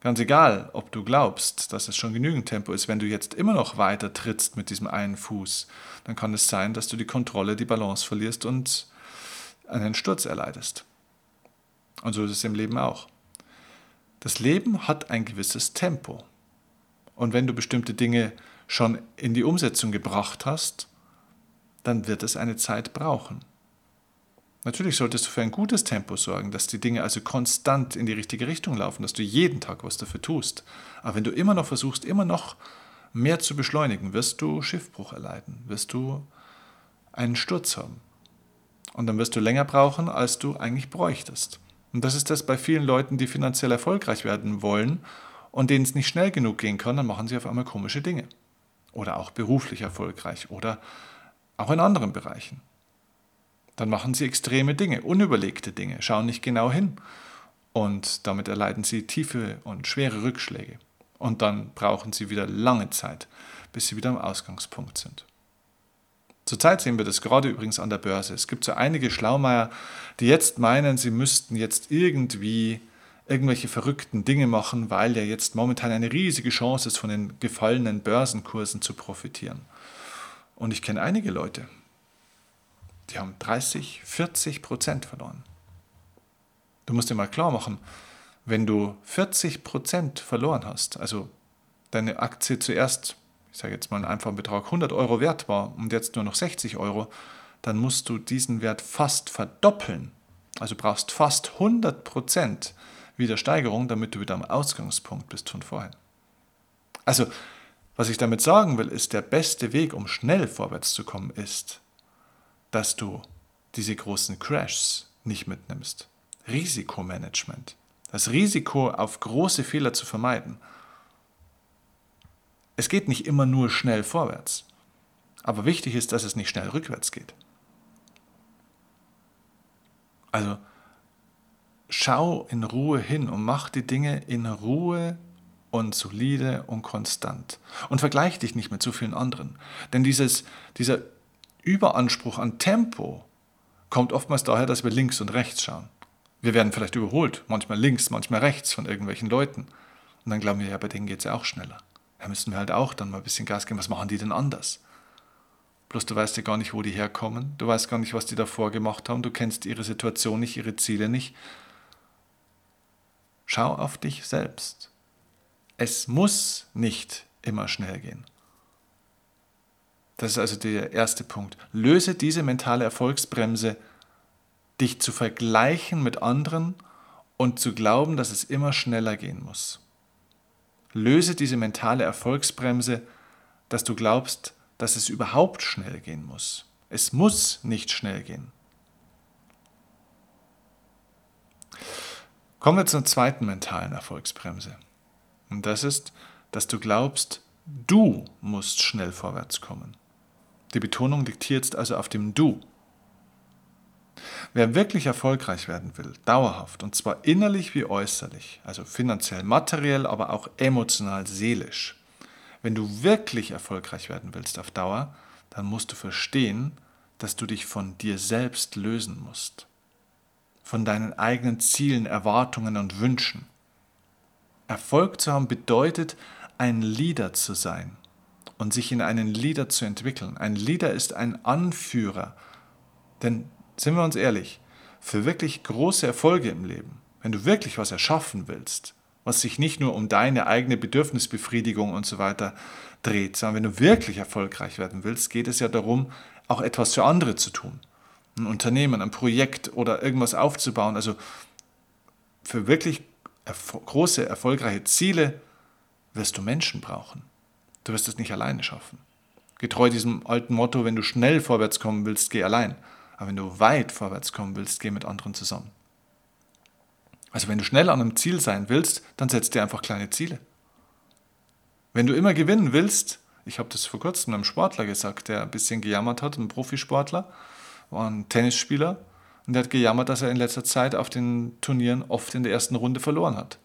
Ganz 0.00 0.20
egal, 0.20 0.70
ob 0.74 0.92
du 0.92 1.02
glaubst, 1.02 1.72
dass 1.72 1.88
es 1.88 1.96
schon 1.96 2.12
genügend 2.12 2.46
Tempo 2.46 2.72
ist, 2.72 2.86
wenn 2.86 3.00
du 3.00 3.06
jetzt 3.06 3.34
immer 3.34 3.52
noch 3.52 3.78
weiter 3.78 4.12
trittst 4.12 4.56
mit 4.56 4.70
diesem 4.70 4.86
einen 4.86 5.16
Fuß, 5.16 5.66
dann 6.04 6.14
kann 6.14 6.34
es 6.34 6.46
sein, 6.46 6.72
dass 6.72 6.86
du 6.86 6.96
die 6.96 7.04
Kontrolle, 7.04 7.56
die 7.56 7.64
Balance 7.64 8.06
verlierst 8.06 8.44
und 8.44 8.86
einen 9.66 9.94
Sturz 9.94 10.24
erleidest. 10.24 10.84
Und 12.02 12.12
so 12.12 12.24
ist 12.24 12.30
es 12.30 12.44
im 12.44 12.54
Leben 12.54 12.78
auch. 12.78 13.08
Das 14.20 14.38
Leben 14.38 14.86
hat 14.86 15.10
ein 15.10 15.24
gewisses 15.24 15.72
Tempo. 15.72 16.24
Und 17.16 17.32
wenn 17.32 17.48
du 17.48 17.52
bestimmte 17.52 17.94
Dinge 17.94 18.32
schon 18.68 19.00
in 19.16 19.34
die 19.34 19.42
Umsetzung 19.42 19.90
gebracht 19.90 20.46
hast, 20.46 20.88
dann 21.82 22.06
wird 22.06 22.22
es 22.22 22.36
eine 22.36 22.56
Zeit 22.56 22.92
brauchen. 22.92 23.40
Natürlich 24.64 24.96
solltest 24.96 25.26
du 25.26 25.30
für 25.30 25.42
ein 25.42 25.50
gutes 25.50 25.84
Tempo 25.84 26.16
sorgen, 26.16 26.50
dass 26.50 26.66
die 26.66 26.80
Dinge 26.80 27.02
also 27.02 27.20
konstant 27.20 27.94
in 27.94 28.06
die 28.06 28.12
richtige 28.12 28.48
Richtung 28.48 28.76
laufen, 28.76 29.02
dass 29.02 29.12
du 29.12 29.22
jeden 29.22 29.60
Tag 29.60 29.84
was 29.84 29.96
dafür 29.96 30.20
tust. 30.20 30.64
Aber 31.02 31.14
wenn 31.14 31.24
du 31.24 31.30
immer 31.30 31.54
noch 31.54 31.66
versuchst, 31.66 32.04
immer 32.04 32.24
noch 32.24 32.56
mehr 33.12 33.38
zu 33.38 33.54
beschleunigen, 33.54 34.12
wirst 34.12 34.42
du 34.42 34.60
Schiffbruch 34.62 35.12
erleiden, 35.12 35.62
wirst 35.66 35.92
du 35.92 36.26
einen 37.12 37.36
Sturz 37.36 37.76
haben. 37.76 38.00
Und 38.94 39.06
dann 39.06 39.18
wirst 39.18 39.36
du 39.36 39.40
länger 39.40 39.64
brauchen, 39.64 40.08
als 40.08 40.38
du 40.38 40.56
eigentlich 40.56 40.90
bräuchtest. 40.90 41.60
Und 41.92 42.04
das 42.04 42.14
ist 42.14 42.30
das 42.30 42.44
bei 42.44 42.58
vielen 42.58 42.82
Leuten, 42.82 43.16
die 43.16 43.28
finanziell 43.28 43.70
erfolgreich 43.70 44.24
werden 44.24 44.60
wollen 44.60 45.00
und 45.52 45.70
denen 45.70 45.84
es 45.84 45.94
nicht 45.94 46.08
schnell 46.08 46.30
genug 46.30 46.58
gehen 46.58 46.78
kann, 46.78 46.96
dann 46.96 47.06
machen 47.06 47.28
sie 47.28 47.36
auf 47.36 47.46
einmal 47.46 47.64
komische 47.64 48.02
Dinge. 48.02 48.24
Oder 48.92 49.18
auch 49.18 49.30
beruflich 49.30 49.82
erfolgreich 49.82 50.50
oder 50.50 50.78
auch 51.56 51.70
in 51.70 51.80
anderen 51.80 52.12
Bereichen. 52.12 52.60
Dann 53.78 53.90
machen 53.90 54.12
sie 54.12 54.24
extreme 54.24 54.74
Dinge, 54.74 55.02
unüberlegte 55.02 55.70
Dinge, 55.70 56.02
schauen 56.02 56.26
nicht 56.26 56.42
genau 56.42 56.72
hin. 56.72 56.96
Und 57.72 58.26
damit 58.26 58.48
erleiden 58.48 58.82
sie 58.82 59.06
tiefe 59.06 59.58
und 59.62 59.86
schwere 59.86 60.24
Rückschläge. 60.24 60.80
Und 61.18 61.42
dann 61.42 61.70
brauchen 61.76 62.12
sie 62.12 62.28
wieder 62.28 62.48
lange 62.48 62.90
Zeit, 62.90 63.28
bis 63.72 63.86
sie 63.86 63.96
wieder 63.96 64.10
am 64.10 64.18
Ausgangspunkt 64.18 64.98
sind. 64.98 65.24
Zurzeit 66.44 66.80
sehen 66.80 66.98
wir 66.98 67.04
das 67.04 67.20
gerade 67.20 67.48
übrigens 67.48 67.78
an 67.78 67.88
der 67.88 67.98
Börse. 67.98 68.34
Es 68.34 68.48
gibt 68.48 68.64
so 68.64 68.72
einige 68.72 69.12
Schlaumeier, 69.12 69.70
die 70.18 70.26
jetzt 70.26 70.58
meinen, 70.58 70.98
sie 70.98 71.12
müssten 71.12 71.54
jetzt 71.54 71.92
irgendwie 71.92 72.80
irgendwelche 73.28 73.68
verrückten 73.68 74.24
Dinge 74.24 74.48
machen, 74.48 74.90
weil 74.90 75.16
ja 75.16 75.22
jetzt 75.22 75.54
momentan 75.54 75.92
eine 75.92 76.12
riesige 76.12 76.50
Chance 76.50 76.88
ist, 76.88 76.96
von 76.96 77.10
den 77.10 77.38
gefallenen 77.38 78.00
Börsenkursen 78.00 78.82
zu 78.82 78.94
profitieren. 78.94 79.60
Und 80.56 80.72
ich 80.72 80.82
kenne 80.82 81.00
einige 81.00 81.30
Leute, 81.30 81.68
die 83.10 83.18
haben 83.18 83.34
30, 83.38 84.02
40 84.04 84.62
Prozent 84.62 85.06
verloren. 85.06 85.44
Du 86.86 86.94
musst 86.94 87.10
dir 87.10 87.14
mal 87.14 87.28
klar 87.28 87.50
machen, 87.50 87.78
wenn 88.44 88.66
du 88.66 88.96
40 89.02 89.64
Prozent 89.64 90.20
verloren 90.20 90.64
hast, 90.64 90.98
also 90.98 91.28
deine 91.90 92.20
Aktie 92.20 92.58
zuerst, 92.58 93.16
ich 93.52 93.58
sage 93.58 93.74
jetzt 93.74 93.90
mal 93.90 93.98
einen 93.98 94.06
einfachen 94.06 94.36
Betrag, 94.36 94.66
100 94.66 94.92
Euro 94.92 95.20
wert 95.20 95.48
war 95.48 95.76
und 95.76 95.92
jetzt 95.92 96.16
nur 96.16 96.24
noch 96.24 96.34
60 96.34 96.76
Euro, 96.76 97.10
dann 97.62 97.76
musst 97.76 98.08
du 98.08 98.18
diesen 98.18 98.62
Wert 98.62 98.80
fast 98.80 99.30
verdoppeln. 99.30 100.12
Also 100.60 100.74
brauchst 100.76 101.12
fast 101.12 101.52
100 101.54 102.04
Prozent 102.04 102.74
wieder 103.16 103.36
Steigerung, 103.36 103.88
damit 103.88 104.14
du 104.14 104.20
wieder 104.20 104.34
am 104.34 104.44
Ausgangspunkt 104.44 105.28
bist 105.28 105.50
von 105.50 105.62
vorhin. 105.62 105.90
Also, 107.04 107.26
was 107.96 108.08
ich 108.08 108.16
damit 108.16 108.40
sagen 108.40 108.78
will, 108.78 108.88
ist, 108.88 109.12
der 109.12 109.22
beste 109.22 109.72
Weg, 109.72 109.92
um 109.92 110.06
schnell 110.06 110.46
vorwärts 110.46 110.94
zu 110.94 111.04
kommen, 111.04 111.30
ist, 111.30 111.80
dass 112.70 112.96
du 112.96 113.22
diese 113.74 113.94
großen 113.94 114.38
Crashs 114.38 115.10
nicht 115.24 115.46
mitnimmst. 115.46 116.08
Risikomanagement. 116.46 117.76
Das 118.10 118.30
Risiko, 118.30 118.90
auf 118.90 119.20
große 119.20 119.64
Fehler 119.64 119.92
zu 119.92 120.06
vermeiden. 120.06 120.58
Es 122.76 122.88
geht 122.88 123.08
nicht 123.08 123.26
immer 123.26 123.44
nur 123.44 123.70
schnell 123.70 124.02
vorwärts. 124.02 124.64
Aber 125.42 125.64
wichtig 125.64 125.94
ist, 125.94 126.12
dass 126.12 126.24
es 126.24 126.36
nicht 126.36 126.48
schnell 126.48 126.68
rückwärts 126.68 127.12
geht. 127.12 127.34
Also 130.32 130.58
schau 131.88 132.46
in 132.50 132.64
Ruhe 132.64 133.00
hin 133.00 133.28
und 133.28 133.42
mach 133.42 133.70
die 133.70 133.86
Dinge 133.86 134.22
in 134.26 134.46
Ruhe 134.46 135.18
und 135.70 135.94
solide 135.94 136.64
und 136.66 136.82
konstant. 136.82 137.58
Und 137.88 138.00
vergleich 138.00 138.38
dich 138.38 138.54
nicht 138.54 138.70
mit 138.70 138.82
zu 138.82 138.92
vielen 138.92 139.14
anderen. 139.14 139.58
Denn 139.92 140.04
dieses, 140.04 140.44
dieser 140.76 141.00
Überanspruch 141.68 142.38
an 142.38 142.58
Tempo 142.58 143.24
kommt 143.90 144.12
oftmals 144.12 144.42
daher, 144.42 144.66
dass 144.66 144.84
wir 144.84 144.90
links 144.90 145.20
und 145.20 145.34
rechts 145.34 145.62
schauen. 145.62 145.88
Wir 146.40 146.54
werden 146.54 146.72
vielleicht 146.72 146.96
überholt, 146.96 147.44
manchmal 147.48 147.78
links, 147.78 148.10
manchmal 148.10 148.40
rechts 148.40 148.72
von 148.72 148.86
irgendwelchen 148.86 149.28
Leuten. 149.28 149.66
Und 150.24 150.30
dann 150.30 150.40
glauben 150.40 150.60
wir, 150.60 150.68
ja, 150.68 150.78
bei 150.78 150.88
denen 150.88 151.06
geht 151.06 151.18
es 151.18 151.24
ja 151.24 151.34
auch 151.34 151.44
schneller. 151.44 151.78
Da 152.18 152.28
müssen 152.28 152.52
wir 152.52 152.58
halt 152.58 152.70
auch 152.70 152.94
dann 152.94 153.10
mal 153.10 153.18
ein 153.18 153.22
bisschen 153.22 153.46
Gas 153.46 153.66
geben. 153.66 153.78
Was 153.78 153.88
machen 153.88 154.08
die 154.08 154.18
denn 154.18 154.32
anders? 154.32 154.80
Bloß 155.90 156.06
du 156.06 156.14
weißt 156.14 156.36
ja 156.38 156.42
gar 156.42 156.56
nicht, 156.56 156.72
wo 156.72 156.82
die 156.82 156.90
herkommen. 156.90 157.54
Du 157.58 157.66
weißt 157.66 157.88
gar 157.88 157.98
nicht, 157.98 158.14
was 158.14 158.26
die 158.26 158.34
davor 158.34 158.70
gemacht 158.70 159.08
haben. 159.08 159.22
Du 159.22 159.30
kennst 159.30 159.66
ihre 159.66 159.84
Situation 159.84 160.40
nicht, 160.40 160.56
ihre 160.56 160.76
Ziele 160.76 161.08
nicht. 161.08 161.34
Schau 163.46 163.74
auf 163.74 163.98
dich 163.98 164.26
selbst. 164.26 164.90
Es 165.76 166.08
muss 166.08 166.66
nicht 166.74 167.26
immer 167.42 167.68
schnell 167.68 167.98
gehen. 168.00 168.24
Das 170.18 170.32
ist 170.32 170.38
also 170.38 170.56
der 170.56 170.92
erste 170.92 171.24
Punkt. 171.24 171.56
Löse 171.72 172.14
diese 172.14 172.42
mentale 172.42 172.84
Erfolgsbremse, 172.84 173.76
dich 174.80 175.00
zu 175.00 175.12
vergleichen 175.12 176.02
mit 176.02 176.22
anderen 176.22 176.74
und 177.36 177.60
zu 177.60 177.72
glauben, 177.72 178.16
dass 178.16 178.30
es 178.30 178.44
immer 178.44 178.72
schneller 178.72 179.16
gehen 179.16 179.42
muss. 179.42 179.80
Löse 180.92 181.36
diese 181.36 181.56
mentale 181.56 182.02
Erfolgsbremse, 182.02 183.02
dass 183.68 183.84
du 183.84 183.94
glaubst, 183.94 184.54
dass 184.76 184.96
es 184.96 185.08
überhaupt 185.08 185.62
schnell 185.62 186.00
gehen 186.00 186.26
muss. 186.26 186.66
Es 186.90 187.12
muss 187.12 187.60
nicht 187.62 187.92
schnell 187.92 188.22
gehen. 188.22 188.50
Kommen 192.58 192.78
wir 192.78 192.86
zur 192.86 193.04
zweiten 193.04 193.46
mentalen 193.46 193.92
Erfolgsbremse. 193.92 194.76
Und 195.48 195.64
das 195.64 195.84
ist, 195.84 196.12
dass 196.50 196.66
du 196.66 196.80
glaubst, 196.80 197.40
du 197.86 198.24
musst 198.40 198.82
schnell 198.82 199.12
vorwärts 199.12 199.60
kommen. 199.60 199.96
Die 200.74 200.80
Betonung 200.80 201.24
liegt 201.24 201.44
hier 201.44 201.56
jetzt 201.56 201.76
also 201.76 201.96
auf 201.96 202.08
dem 202.08 202.34
Du. 202.34 202.60
Wer 204.52 204.74
wirklich 204.74 205.06
erfolgreich 205.06 205.68
werden 205.68 205.96
will, 205.96 206.12
dauerhaft, 206.24 206.82
und 206.82 206.94
zwar 206.94 207.24
innerlich 207.24 207.74
wie 207.74 207.84
äußerlich, 207.84 208.60
also 208.64 208.84
finanziell, 208.84 209.42
materiell, 209.42 210.06
aber 210.06 210.30
auch 210.30 210.48
emotional, 210.56 211.26
seelisch, 211.26 211.96
wenn 212.62 212.74
du 212.74 213.02
wirklich 213.02 213.52
erfolgreich 213.52 214.08
werden 214.08 214.34
willst 214.34 214.58
auf 214.58 214.70
Dauer, 214.70 215.14
dann 215.50 215.66
musst 215.66 215.92
du 215.92 215.96
verstehen, 215.96 216.72
dass 217.18 217.36
du 217.36 217.46
dich 217.46 217.66
von 217.66 217.96
dir 217.98 218.18
selbst 218.18 218.76
lösen 218.76 219.22
musst. 219.22 219.66
Von 220.62 220.84
deinen 220.84 221.12
eigenen 221.14 221.60
Zielen, 221.60 222.06
Erwartungen 222.06 222.76
und 222.76 223.00
Wünschen. 223.00 223.46
Erfolg 224.66 225.20
zu 225.20 225.32
haben 225.32 225.48
bedeutet, 225.48 226.16
ein 226.58 226.82
Leader 226.82 227.32
zu 227.32 227.54
sein 227.54 227.96
und 228.58 228.74
sich 228.74 228.92
in 228.92 229.00
einen 229.00 229.32
Leader 229.32 229.68
zu 229.68 229.84
entwickeln. 229.84 230.36
Ein 230.36 230.56
Leader 230.56 230.92
ist 230.92 231.14
ein 231.14 231.44
Anführer. 231.44 232.36
Denn, 233.22 233.48
sind 233.76 233.94
wir 233.94 234.04
uns 234.04 234.16
ehrlich, 234.16 234.60
für 235.00 235.24
wirklich 235.24 235.62
große 235.62 236.06
Erfolge 236.06 236.50
im 236.50 236.64
Leben, 236.64 237.00
wenn 237.22 237.32
du 237.32 237.44
wirklich 237.44 237.78
was 237.78 237.92
erschaffen 237.92 238.48
willst, 238.48 238.94
was 239.24 239.40
sich 239.40 239.58
nicht 239.58 239.80
nur 239.80 239.94
um 239.94 240.08
deine 240.08 240.46
eigene 240.46 240.76
Bedürfnisbefriedigung 240.76 241.92
und 241.92 242.04
so 242.04 242.18
weiter 242.18 242.54
dreht, 243.02 243.36
sondern 243.36 243.56
wenn 243.56 243.72
du 243.72 243.80
wirklich 243.80 244.18
erfolgreich 244.18 244.78
werden 244.78 245.04
willst, 245.04 245.30
geht 245.30 245.48
es 245.48 245.60
ja 245.60 245.68
darum, 245.68 246.10
auch 246.48 246.60
etwas 246.60 246.94
für 246.94 247.04
andere 247.04 247.36
zu 247.36 247.50
tun. 247.50 247.80
Ein 248.36 248.46
Unternehmen, 248.46 249.02
ein 249.02 249.10
Projekt 249.10 249.72
oder 249.74 250.02
irgendwas 250.02 250.34
aufzubauen. 250.34 250.96
Also 250.96 251.14
für 252.42 252.66
wirklich 252.66 253.02
erfo 253.44 253.80
große, 253.80 254.28
erfolgreiche 254.28 254.84
Ziele 254.84 255.40
wirst 256.14 256.38
du 256.38 256.42
Menschen 256.42 256.80
brauchen. 256.80 257.22
Du 257.88 257.94
wirst 257.94 258.06
es 258.06 258.18
nicht 258.18 258.32
alleine 258.32 258.62
schaffen. 258.62 258.98
Getreu 259.56 259.88
diesem 259.88 260.26
alten 260.26 260.52
Motto, 260.52 260.84
wenn 260.84 260.94
du 260.94 261.00
schnell 261.00 261.40
vorwärts 261.40 261.80
kommen 261.80 262.04
willst, 262.04 262.28
geh 262.28 262.44
allein. 262.44 262.76
Aber 263.16 263.28
wenn 263.28 263.36
du 263.36 263.58
weit 263.60 263.92
vorwärts 263.92 264.34
kommen 264.34 264.56
willst, 264.56 264.80
geh 264.80 264.90
mit 264.90 265.06
anderen 265.06 265.32
zusammen. 265.32 265.70
Also 267.30 267.48
wenn 267.48 267.56
du 267.56 267.64
schnell 267.64 267.88
an 267.88 268.02
einem 268.02 268.14
Ziel 268.14 268.40
sein 268.40 268.68
willst, 268.68 269.02
dann 269.16 269.30
setz 269.30 269.48
dir 269.48 269.62
einfach 269.62 269.80
kleine 269.80 270.10
Ziele. 270.10 270.38
Wenn 271.94 272.06
du 272.06 272.14
immer 272.14 272.34
gewinnen 272.34 272.74
willst, 272.74 273.20
ich 273.46 273.58
habe 273.58 273.70
das 273.70 273.86
vor 273.86 274.00
kurzem 274.00 274.34
einem 274.34 274.44
Sportler 274.44 274.84
gesagt, 274.84 275.28
der 275.28 275.40
ein 275.40 275.50
bisschen 275.50 275.80
gejammert 275.80 276.20
hat, 276.20 276.36
ein 276.36 276.48
Profisportler, 276.48 277.32
war 277.88 278.10
ein 278.10 278.28
Tennisspieler 278.28 278.98
und 279.46 279.54
der 279.54 279.62
hat 279.62 279.70
gejammert, 279.70 280.10
dass 280.10 280.20
er 280.20 280.30
in 280.30 280.36
letzter 280.36 280.62
Zeit 280.62 280.94
auf 280.94 281.08
den 281.08 281.58
Turnieren 281.62 282.04
oft 282.08 282.34
in 282.34 282.42
der 282.42 282.52
ersten 282.52 282.76
Runde 282.76 283.00
verloren 283.00 283.38
hat. 283.38 283.58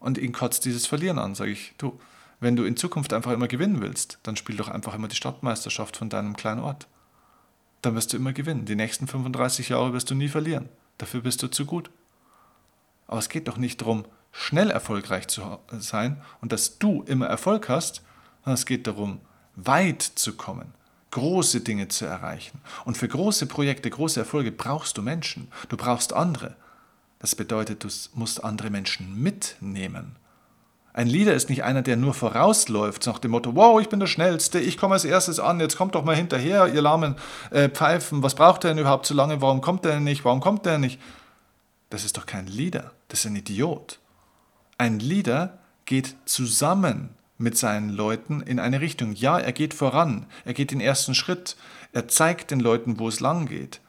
Und 0.00 0.18
ihn 0.18 0.32
kotzt 0.32 0.64
dieses 0.64 0.88
Verlieren 0.88 1.20
an, 1.20 1.36
sage 1.36 1.52
ich, 1.52 1.74
du, 1.78 2.00
wenn 2.40 2.56
du 2.56 2.64
in 2.64 2.76
Zukunft 2.76 3.12
einfach 3.12 3.32
immer 3.32 3.48
gewinnen 3.48 3.80
willst, 3.80 4.18
dann 4.22 4.36
spiel 4.36 4.56
doch 4.56 4.68
einfach 4.68 4.94
immer 4.94 5.08
die 5.08 5.16
Stadtmeisterschaft 5.16 5.96
von 5.96 6.08
deinem 6.08 6.36
kleinen 6.36 6.60
Ort. 6.60 6.88
Dann 7.82 7.94
wirst 7.94 8.12
du 8.12 8.16
immer 8.16 8.32
gewinnen. 8.32 8.64
Die 8.64 8.76
nächsten 8.76 9.06
35 9.06 9.68
Jahre 9.68 9.92
wirst 9.92 10.10
du 10.10 10.14
nie 10.14 10.28
verlieren. 10.28 10.68
Dafür 10.98 11.20
bist 11.20 11.42
du 11.42 11.48
zu 11.48 11.66
gut. 11.66 11.90
Aber 13.06 13.18
es 13.18 13.28
geht 13.28 13.48
doch 13.48 13.56
nicht 13.56 13.80
darum, 13.80 14.04
schnell 14.32 14.70
erfolgreich 14.70 15.28
zu 15.28 15.58
sein 15.78 16.20
und 16.40 16.52
dass 16.52 16.78
du 16.78 17.02
immer 17.02 17.26
Erfolg 17.26 17.68
hast, 17.68 18.02
sondern 18.44 18.54
es 18.54 18.66
geht 18.66 18.86
darum, 18.86 19.20
weit 19.56 20.02
zu 20.02 20.36
kommen, 20.36 20.72
große 21.10 21.60
Dinge 21.60 21.88
zu 21.88 22.06
erreichen. 22.06 22.60
Und 22.84 22.96
für 22.96 23.08
große 23.08 23.46
Projekte, 23.46 23.90
große 23.90 24.20
Erfolge 24.20 24.52
brauchst 24.52 24.96
du 24.96 25.02
Menschen. 25.02 25.48
Du 25.68 25.76
brauchst 25.76 26.12
andere. 26.12 26.56
Das 27.18 27.34
bedeutet, 27.34 27.84
du 27.84 27.88
musst 28.14 28.44
andere 28.44 28.70
Menschen 28.70 29.20
mitnehmen. 29.20 30.16
Ein 30.92 31.06
Leader 31.06 31.34
ist 31.34 31.48
nicht 31.48 31.62
einer, 31.62 31.82
der 31.82 31.96
nur 31.96 32.14
vorausläuft, 32.14 33.06
nach 33.06 33.20
dem 33.20 33.30
Motto, 33.30 33.54
wow, 33.54 33.80
ich 33.80 33.88
bin 33.88 34.00
der 34.00 34.08
Schnellste, 34.08 34.58
ich 34.58 34.76
komme 34.76 34.94
als 34.94 35.04
erstes 35.04 35.38
an, 35.38 35.60
jetzt 35.60 35.76
kommt 35.76 35.94
doch 35.94 36.04
mal 36.04 36.16
hinterher, 36.16 36.66
ihr 36.66 36.82
lahmen 36.82 37.14
äh, 37.50 37.68
Pfeifen, 37.68 38.22
was 38.22 38.34
braucht 38.34 38.64
er 38.64 38.70
denn 38.70 38.78
überhaupt 38.78 39.06
so 39.06 39.14
lange, 39.14 39.40
warum 39.40 39.60
kommt 39.60 39.86
er 39.86 39.92
denn 39.92 40.04
nicht, 40.04 40.24
warum 40.24 40.40
kommt 40.40 40.66
er 40.66 40.78
nicht? 40.78 41.00
Das 41.90 42.04
ist 42.04 42.16
doch 42.16 42.26
kein 42.26 42.46
Leader, 42.46 42.90
das 43.08 43.20
ist 43.20 43.26
ein 43.26 43.36
Idiot. 43.36 44.00
Ein 44.78 44.98
Leader 44.98 45.58
geht 45.84 46.16
zusammen 46.24 47.10
mit 47.38 47.56
seinen 47.56 47.90
Leuten 47.90 48.40
in 48.40 48.58
eine 48.58 48.80
Richtung. 48.80 49.12
Ja, 49.12 49.38
er 49.38 49.52
geht 49.52 49.74
voran, 49.74 50.26
er 50.44 50.54
geht 50.54 50.72
den 50.72 50.80
ersten 50.80 51.14
Schritt, 51.14 51.56
er 51.92 52.08
zeigt 52.08 52.50
den 52.50 52.60
Leuten, 52.60 52.98
wo 52.98 53.08
es 53.08 53.20
lang 53.20 53.46
geht. 53.46 53.80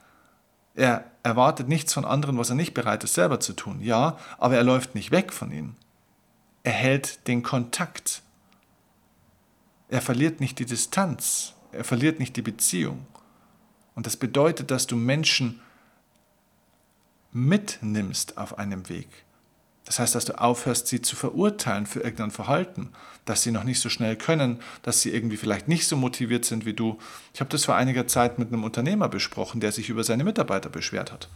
Er 0.74 1.04
erwartet 1.24 1.68
nichts 1.68 1.94
von 1.94 2.06
anderen, 2.06 2.38
was 2.38 2.50
er 2.50 2.56
nicht 2.56 2.74
bereit 2.74 3.04
ist, 3.04 3.14
selber 3.14 3.40
zu 3.40 3.54
tun. 3.54 3.82
Ja, 3.82 4.18
aber 4.38 4.56
er 4.56 4.64
läuft 4.64 4.96
nicht 4.96 5.12
weg 5.12 5.34
von 5.34 5.52
ihnen. 5.52 5.76
Er 6.64 6.74
hält 6.74 7.28
den 7.28 7.44
Kontakt. 7.44 8.22
Er 9.90 10.02
verliert 10.02 10.40
nicht 10.40 10.60
die 10.60 10.66
Distanz. 10.66 11.54
Er 11.72 11.84
verliert 11.84 12.20
nicht 12.20 12.36
die 12.36 12.42
Beziehung. 12.42 13.06
Und 13.96 14.06
das 14.06 14.18
bedeutet, 14.18 14.72
dass 14.72 14.88
du 14.88 14.96
Menschen 14.96 15.62
mitnimmst 17.32 18.38
auf 18.38 18.58
einem 18.58 18.90
Weg. 18.90 19.08
Das 19.86 20.00
heißt, 20.00 20.16
dass 20.16 20.26
du 20.26 20.40
aufhörst, 20.40 20.88
sie 20.88 21.02
zu 21.02 21.16
verurteilen 21.16 21.86
für 21.86 22.02
irgendein 22.02 22.32
Verhalten, 22.32 22.90
dass 23.26 23.42
sie 23.42 23.52
noch 23.52 23.64
nicht 23.64 23.80
so 23.82 23.90
schnell 23.90 24.16
können, 24.16 24.60
dass 24.84 25.02
sie 25.02 25.14
irgendwie 25.14 25.38
vielleicht 25.38 25.68
nicht 25.68 25.88
so 25.88 25.98
motiviert 25.98 26.46
sind 26.46 26.66
wie 26.66 26.74
du. 26.74 27.00
Ich 27.34 27.40
habe 27.40 27.50
das 27.50 27.66
vor 27.66 27.76
einiger 27.76 28.08
Zeit 28.08 28.38
mit 28.38 28.50
einem 28.50 28.64
Unternehmer 28.64 29.10
besprochen, 29.10 29.60
der 29.60 29.72
sich 29.72 29.90
über 29.90 30.04
seine 30.04 30.24
Mitarbeiter 30.24 30.70
beschwert 30.70 31.12
hat. 31.12 31.30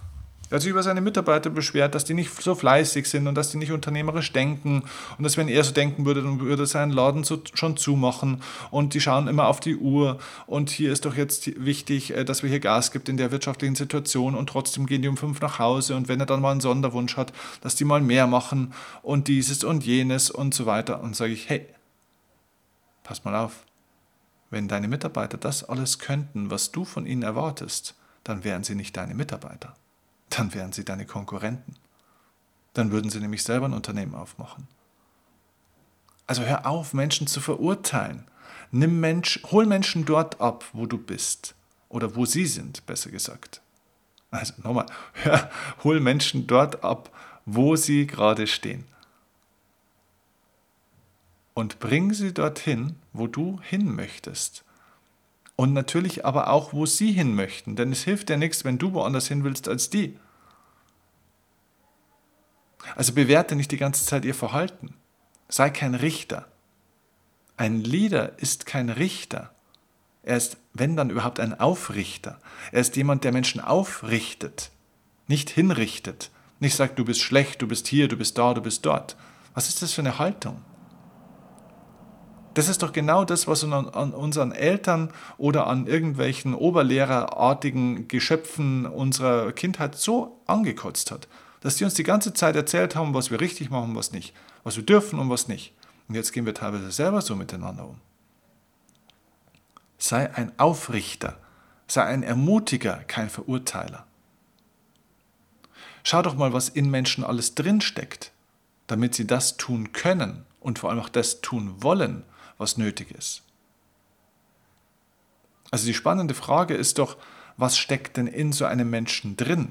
Er 0.56 0.62
sich 0.62 0.70
über 0.70 0.84
seine 0.84 1.02
Mitarbeiter 1.02 1.50
beschwert, 1.50 1.96
dass 1.96 2.06
die 2.06 2.14
nicht 2.14 2.42
so 2.42 2.56
fleißig 2.56 3.10
sind 3.10 3.28
und 3.28 3.36
dass 3.36 3.52
die 3.52 3.58
nicht 3.58 3.74
unternehmerisch 3.74 4.32
denken 4.32 4.84
und 5.18 5.24
dass 5.26 5.36
wenn 5.36 5.50
er 5.50 5.66
so 5.66 5.74
denken 5.74 6.06
würde, 6.06 6.24
dann 6.24 6.40
würde 6.40 6.66
sein 6.66 6.92
Laden 6.92 7.26
so 7.26 7.42
schon 7.56 7.76
zumachen 7.76 8.42
und 8.72 8.94
die 8.94 9.02
schauen 9.02 9.28
immer 9.28 9.48
auf 9.48 9.60
die 9.60 9.76
Uhr 9.76 10.18
und 10.48 10.70
hier 10.70 10.94
ist 10.94 11.04
doch 11.04 11.18
jetzt 11.18 11.62
wichtig, 11.62 12.16
äh, 12.16 12.24
dass 12.24 12.42
wir 12.42 12.50
hier 12.50 12.62
Gas 12.62 12.94
gibt 12.94 13.10
in 13.10 13.18
der 13.18 13.34
wirtschaftlichen 13.34 13.76
Situation 13.76 14.34
und 14.34 14.48
trotzdem 14.48 14.86
gehen 14.86 15.02
die 15.02 15.10
um 15.10 15.18
fünf 15.18 15.42
nach 15.42 15.60
Hause 15.60 15.94
und 15.94 16.08
wenn 16.08 16.22
er 16.22 16.26
dann 16.26 16.40
mal 16.40 16.52
einen 16.52 16.62
Sonderwunsch 16.62 17.18
hat, 17.18 17.34
dass 17.60 17.76
die 17.76 17.84
mal 17.84 18.00
mehr 18.00 18.26
machen 18.26 18.74
und 19.04 19.28
dieses 19.28 19.66
und 19.66 19.86
jenes 19.86 20.32
und 20.32 20.54
so 20.54 20.66
weiter 20.66 21.02
und 21.02 21.18
sage 21.18 21.34
ich, 21.34 21.50
hey, 21.50 21.66
pass 23.04 23.26
mal 23.26 23.36
auf, 23.36 23.66
wenn 24.52 24.70
deine 24.70 24.88
Mitarbeiter 24.88 25.38
das 25.38 25.66
alles 25.66 26.00
könnten, 26.00 26.50
was 26.50 26.72
du 26.72 26.86
von 26.86 27.06
ihnen 27.06 27.24
erwartest, 27.24 27.96
dann 28.24 28.46
wären 28.46 28.64
sie 28.64 28.76
nicht 28.76 28.96
deine 28.96 29.16
Mitarbeiter 29.16 29.76
dann 30.30 30.54
wären 30.54 30.72
sie 30.72 30.84
deine 30.84 31.06
Konkurrenten. 31.06 31.76
Dann 32.74 32.92
würden 32.92 33.10
sie 33.10 33.20
nämlich 33.20 33.44
selber 33.44 33.68
ein 33.68 33.74
Unternehmen 33.74 34.16
aufmachen. 34.16 34.68
Also 36.28 36.44
hör 36.44 36.66
auf, 36.66 36.94
Menschen 36.94 37.28
zu 37.28 37.40
verurteilen. 37.40 38.26
Nimm 38.72 39.00
Mensch, 39.00 39.40
hol 39.52 39.66
Menschen 39.66 40.06
dort 40.06 40.42
ab, 40.42 40.66
wo 40.74 40.86
du 40.86 40.98
bist. 40.98 41.56
Oder 41.88 42.16
wo 42.16 42.26
sie 42.26 42.46
sind, 42.46 42.86
besser 42.86 43.12
gesagt. 43.12 43.62
Also 44.32 44.54
nochmal, 44.64 44.88
hör, 45.14 45.50
hol 45.84 46.00
Menschen 46.00 46.48
dort 46.48 46.84
ab, 46.84 47.10
wo 47.46 47.76
sie 47.76 48.08
gerade 48.08 48.48
stehen. 48.48 48.86
Und 51.54 51.80
bring 51.80 52.14
sie 52.14 52.34
dorthin, 52.34 52.98
wo 53.14 53.28
du 53.28 53.62
hin 53.62 53.96
möchtest. 53.96 54.65
Und 55.56 55.74
natürlich 55.74 56.26
aber 56.26 56.50
auch, 56.50 56.74
wo 56.74 56.86
sie 56.86 57.12
hin 57.12 57.34
möchten. 57.34 57.76
Denn 57.76 57.92
es 57.92 58.04
hilft 58.04 58.30
ja 58.30 58.38
nichts, 58.38 58.66
wenn 58.66 58.78
du 58.78 58.94
woanders 58.94 59.28
hin 59.28 59.44
willst 59.44 59.68
als 59.68 59.90
die. 59.90 60.18
Also 62.96 63.14
bewerte 63.14 63.56
nicht 63.56 63.72
die 63.72 63.78
ganze 63.78 64.06
Zeit 64.06 64.26
ihr 64.26 64.36
Verhalten. 64.36 64.94
Sei 65.48 65.70
kein 65.70 65.96
Richter. 65.96 66.48
Ein 67.58 67.82
Leader 67.82 68.38
ist 68.38 68.66
kein 68.66 68.90
Richter. 68.90 69.56
Er 70.24 70.38
ist, 70.38 70.58
wenn 70.74 70.96
dann 70.96 71.10
überhaupt, 71.10 71.40
ein 71.40 71.58
Aufrichter. 71.60 72.40
Er 72.72 72.82
ist 72.82 72.96
jemand, 72.96 73.24
der 73.24 73.32
Menschen 73.32 73.62
aufrichtet, 73.62 74.72
nicht 75.28 75.50
hinrichtet. 75.50 76.32
Nicht 76.60 76.76
sagt, 76.76 76.98
du 76.98 77.06
bist 77.06 77.22
schlecht, 77.22 77.62
du 77.62 77.68
bist 77.68 77.88
hier, 77.88 78.08
du 78.08 78.18
bist 78.18 78.38
da, 78.38 78.54
du 78.54 78.62
bist 78.62 78.86
dort. 78.86 79.16
Was 79.54 79.70
ist 79.70 79.82
das 79.82 79.94
für 79.94 80.02
eine 80.02 80.18
Haltung? 80.20 80.62
Das 82.56 82.68
ist 82.68 82.82
doch 82.82 82.92
genau 82.92 83.24
das, 83.24 83.48
was 83.48 83.64
an, 83.64 83.74
an 83.74 84.14
unseren 84.14 84.52
Eltern 84.52 85.12
oder 85.38 85.68
an 85.68 85.86
irgendwelchen 85.86 86.56
oberlehrerartigen 86.56 88.08
Geschöpfen 88.08 88.88
unserer 88.88 89.52
Kindheit 89.52 89.96
so 89.96 90.42
angekotzt 90.48 91.12
hat 91.12 91.28
dass 91.66 91.78
die 91.78 91.84
uns 91.84 91.96
die 91.96 92.04
ganze 92.04 92.32
Zeit 92.32 92.56
erzählt 92.56 92.96
haben, 92.96 93.16
was 93.16 93.32
wir 93.32 93.42
richtig 93.42 93.72
machen 93.72 93.96
was 93.96 94.12
nicht, 94.12 94.36
was 94.64 94.76
wir 94.76 94.86
dürfen 94.86 95.18
und 95.18 95.32
was 95.32 95.48
nicht. 95.48 95.74
Und 96.08 96.14
jetzt 96.14 96.32
gehen 96.32 96.46
wir 96.46 96.54
teilweise 96.54 96.92
selber 96.92 97.24
so 97.24 97.36
miteinander 97.36 97.88
um. 97.88 98.00
Sei 99.98 100.32
ein 100.36 100.52
Aufrichter, 100.60 101.40
sei 101.88 102.04
ein 102.04 102.22
Ermutiger, 102.22 102.98
kein 103.08 103.32
Verurteiler. 103.32 104.06
Schau 106.04 106.22
doch 106.22 106.36
mal, 106.36 106.54
was 106.54 106.70
in 106.70 106.92
Menschen 106.92 107.24
alles 107.24 107.56
drinsteckt, 107.56 108.32
damit 108.86 109.16
sie 109.16 109.26
das 109.26 109.58
tun 109.58 109.92
können 109.92 110.46
und 110.60 110.78
vor 110.78 110.92
allem 110.92 111.00
auch 111.00 111.10
das 111.10 111.42
tun 111.42 111.82
wollen, 111.82 112.26
was 112.58 112.78
nötig 112.78 113.12
ist. 113.12 113.44
Also 115.72 115.88
die 115.88 115.94
spannende 115.94 116.34
Frage 116.34 116.74
ist 116.74 117.00
doch, 117.00 117.18
was 117.58 117.78
steckt 117.78 118.18
denn 118.18 118.28
in 118.28 118.52
so 118.52 118.66
einem 118.66 118.90
Menschen 118.90 119.38
drin? 119.38 119.70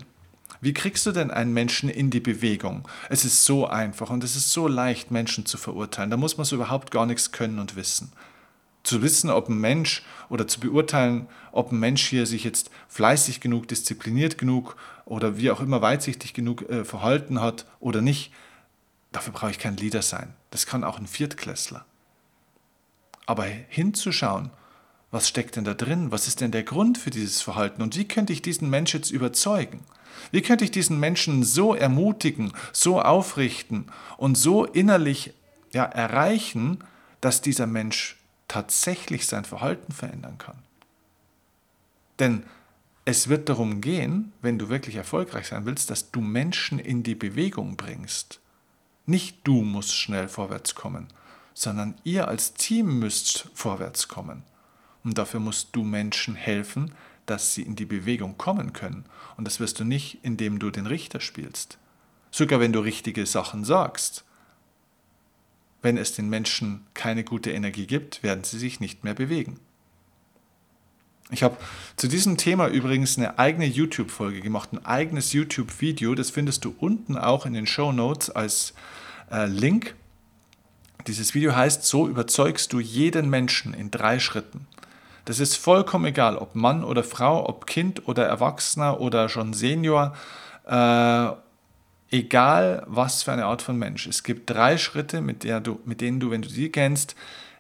Wie 0.61 0.73
kriegst 0.73 1.05
du 1.05 1.13
denn 1.13 1.31
einen 1.31 1.53
Menschen 1.53 1.89
in 1.91 2.11
die 2.11 2.21
Bewegung? 2.21 2.89
Es 3.11 3.25
ist 3.25 3.45
so 3.45 3.67
einfach 3.67 4.11
und 4.11 4.25
es 4.25 4.37
ist 4.37 4.51
so 4.51 4.67
leicht, 4.67 5.11
Menschen 5.11 5.47
zu 5.47 5.59
verurteilen. 5.59 6.11
Da 6.11 6.17
muss 6.17 6.39
man 6.39 6.47
so 6.47 6.57
überhaupt 6.57 6.91
gar 6.91 7.07
nichts 7.07 7.33
können 7.33 7.59
und 7.59 7.77
wissen. 7.77 8.13
Zu 8.83 9.03
wissen, 9.03 9.31
ob 9.31 9.49
ein 9.49 9.59
Mensch 9.59 10.03
oder 10.29 10.47
zu 10.47 10.61
beurteilen, 10.61 11.27
ob 11.53 11.73
ein 11.73 11.79
Mensch 11.79 12.07
hier 12.07 12.27
sich 12.27 12.45
jetzt 12.45 12.71
fleißig 12.89 13.41
genug, 13.41 13.69
diszipliniert 13.69 14.39
genug 14.39 14.77
oder 15.05 15.37
wie 15.37 15.51
auch 15.51 15.61
immer 15.61 15.83
weitsichtig 15.83 16.35
genug 16.35 16.69
äh, 16.69 16.85
verhalten 16.85 17.41
hat 17.41 17.67
oder 17.81 18.01
nicht, 18.01 18.33
dafür 19.13 19.33
brauche 19.33 19.51
ich 19.51 19.59
kein 19.59 19.77
Leader 19.77 20.03
sein. 20.03 20.35
Das 20.51 20.67
kann 20.67 20.85
auch 20.85 20.99
ein 20.99 21.07
Viertklässler. 21.07 21.85
Aber 23.27 23.45
hinzuschauen, 23.45 24.51
was 25.11 25.29
steckt 25.29 25.57
denn 25.57 25.65
da 25.65 25.75
drin? 25.75 26.11
Was 26.11 26.27
ist 26.27 26.41
denn 26.41 26.51
der 26.51 26.65
Grund 26.65 26.99
für 26.99 27.11
dieses 27.11 27.41
Verhalten? 27.41 27.83
Und 27.83 27.97
wie 27.97 28.09
könnte 28.09 28.33
ich 28.33 28.43
diesen 28.43 28.69
Mensch 28.69 28.93
jetzt 28.95 29.11
überzeugen? 29.11 29.81
Wie 30.31 30.43
könnte 30.43 30.65
ich 30.65 30.71
diesen 30.71 30.99
Menschen 30.99 31.45
so 31.45 31.75
ermutigen, 31.75 32.53
so 32.73 33.01
aufrichten 33.01 33.87
und 34.17 34.37
so 34.37 34.65
innerlich 34.65 35.33
ja, 35.73 35.85
erreichen, 35.85 36.83
dass 37.21 37.41
dieser 37.41 37.67
Mensch 37.67 38.17
tatsächlich 38.49 39.27
sein 39.27 39.45
Verhalten 39.45 39.93
verändern 39.93 40.39
kann? 40.39 40.59
Denn 42.19 42.45
es 43.05 43.29
wird 43.29 43.49
darum 43.49 43.81
gehen, 43.81 44.33
wenn 44.41 44.59
du 44.59 44.69
wirklich 44.69 44.97
erfolgreich 44.97 45.49
sein 45.49 45.67
willst, 45.67 45.91
dass 45.91 46.11
du 46.11 46.21
Menschen 46.21 46.79
in 46.79 47.03
die 47.03 47.15
Bewegung 47.15 47.77
bringst. 47.77 48.41
Nicht 49.07 49.39
du 49.45 49.63
musst 49.63 49.95
schnell 49.95 50.29
vorwärts 50.29 50.75
kommen, 50.75 51.09
sondern 51.55 51.95
ihr 52.05 52.29
als 52.29 52.55
Team 52.55 52.99
müsst 52.99 53.49
vorwärts 53.55 54.09
kommen. 54.09 54.43
Und 55.05 55.17
dafür 55.19 55.41
musst 55.41 55.69
du 55.73 55.85
Menschen 55.85 56.35
helfen, 56.35 56.93
dass 57.27 57.55
sie 57.55 57.63
in 57.63 57.77
die 57.77 57.87
Bewegung 57.87 58.37
kommen 58.37 58.73
können. 58.73 59.05
Und 59.37 59.47
das 59.47 59.61
wirst 59.61 59.81
du 59.81 59.85
nicht, 59.85 60.19
indem 60.23 60.59
du 60.59 60.71
den 60.71 60.87
Richter 60.87 61.21
spielst. 61.21 61.79
Sogar 62.31 62.61
wenn 62.61 62.73
du 62.73 62.81
richtige 62.81 63.25
Sachen 63.27 63.65
sagst. 63.65 64.25
Wenn 65.81 65.97
es 65.99 66.15
den 66.15 66.29
Menschen 66.29 66.87
keine 66.95 67.25
gute 67.25 67.53
Energie 67.53 67.87
gibt, 67.87 68.23
werden 68.23 68.43
sie 68.43 68.59
sich 68.59 68.81
nicht 68.81 69.05
mehr 69.05 69.15
bewegen. 69.15 69.61
Ich 71.31 71.43
habe 71.43 71.57
zu 71.97 72.09
diesem 72.09 72.37
Thema 72.37 72.69
übrigens 72.69 73.17
eine 73.17 73.39
eigene 73.39 73.67
YouTube-Folge 73.67 74.41
gemacht, 74.41 74.73
ein 74.73 74.85
eigenes 74.85 75.33
YouTube-Video. 75.33 76.15
Das 76.15 76.31
findest 76.31 76.65
du 76.65 76.75
unten 76.79 77.17
auch 77.17 77.47
in 77.47 77.55
den 77.55 77.67
Show 77.67 77.93
Notes 77.93 78.31
als 78.31 78.75
äh, 79.31 79.47
Link. 79.47 79.95
Dieses 81.07 81.35
Video 81.35 81.55
heißt, 81.55 81.85
so 81.85 82.09
überzeugst 82.09 82.73
du 82.73 82.81
jeden 82.81 83.29
Menschen 83.29 83.75
in 83.75 83.91
drei 83.91 84.19
Schritten. 84.19 84.67
Das 85.25 85.41
ist 85.41 85.57
vollkommen 85.57 86.07
egal, 86.07 86.37
ob 86.37 86.55
Mann 86.55 86.85
oder 86.85 87.05
Frau, 87.05 87.49
ob 87.49 87.67
Kind 87.67 88.09
oder 88.09 88.27
Erwachsener 88.27 89.01
oder 89.01 89.29
schon 89.29 89.53
Senior. 89.53 90.15
Äh, 90.67 91.29
egal 92.11 92.85
was 92.87 93.23
für 93.23 93.33
eine 93.33 93.47
Art 93.47 93.63
von 93.63 93.77
Mensch. 93.77 94.07
Es 94.07 94.23
gibt 94.23 94.51
drei 94.51 94.79
Schritte, 94.79 95.21
mit, 95.21 95.45
du, 95.45 95.81
mit 95.85 96.01
denen 96.01 96.21
du, 96.21 96.31
wenn 96.31 96.43
du 96.43 96.49
sie 96.49 96.71
kennst, 96.71 97.17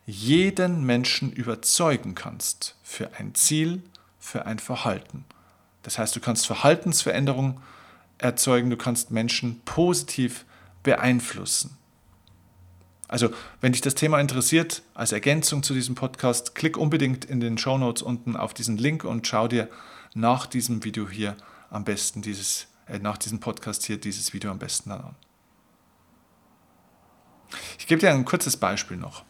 jeden 0.07 0.85
Menschen 0.85 1.33
überzeugen 1.33 2.14
kannst 2.14 2.76
für 2.83 3.11
ein 3.18 3.35
Ziel, 3.35 3.83
für 4.18 4.46
ein 4.46 4.59
Verhalten. 4.59 5.24
Das 5.83 5.98
heißt, 5.98 6.14
du 6.16 6.20
kannst 6.20 6.46
Verhaltensveränderungen 6.46 7.59
erzeugen, 8.18 8.70
du 8.70 8.76
kannst 8.76 9.11
Menschen 9.11 9.61
positiv 9.64 10.44
beeinflussen. 10.83 11.76
Also, 13.09 13.31
wenn 13.61 13.73
dich 13.73 13.83
das 13.83 13.95
Thema 13.95 14.19
interessiert, 14.19 14.83
als 14.95 15.12
Ergänzung 15.12 15.62
zu 15.62 15.75
diesem 15.75 15.95
Podcast, 15.95 16.55
klick 16.55 16.77
unbedingt 16.77 17.25
in 17.25 17.40
den 17.40 17.59
Show 17.59 17.77
Notes 17.77 18.03
unten 18.03 18.37
auf 18.37 18.55
diesen 18.55 18.77
Link 18.77 19.05
und 19.05 19.27
schau 19.27 19.47
dir 19.47 19.69
nach 20.14 20.47
diesem 20.47 20.85
Video 20.85 21.09
hier 21.09 21.37
am 21.71 21.85
besten 21.85 22.23
dieses, 22.23 22.69
äh, 22.87 22.99
nach 22.99 23.19
diesem 23.19 23.40
Podcast 23.40 23.85
hier 23.85 23.99
dieses 23.99 24.33
Video 24.33 24.51
am 24.51 24.59
besten 24.59 24.90
an. 24.90 25.14
Ich 27.79 27.87
gebe 27.87 28.01
dir 28.01 28.11
ein 28.11 28.25
kurzes 28.25 28.57
Beispiel 28.57 28.97
noch 28.97 29.25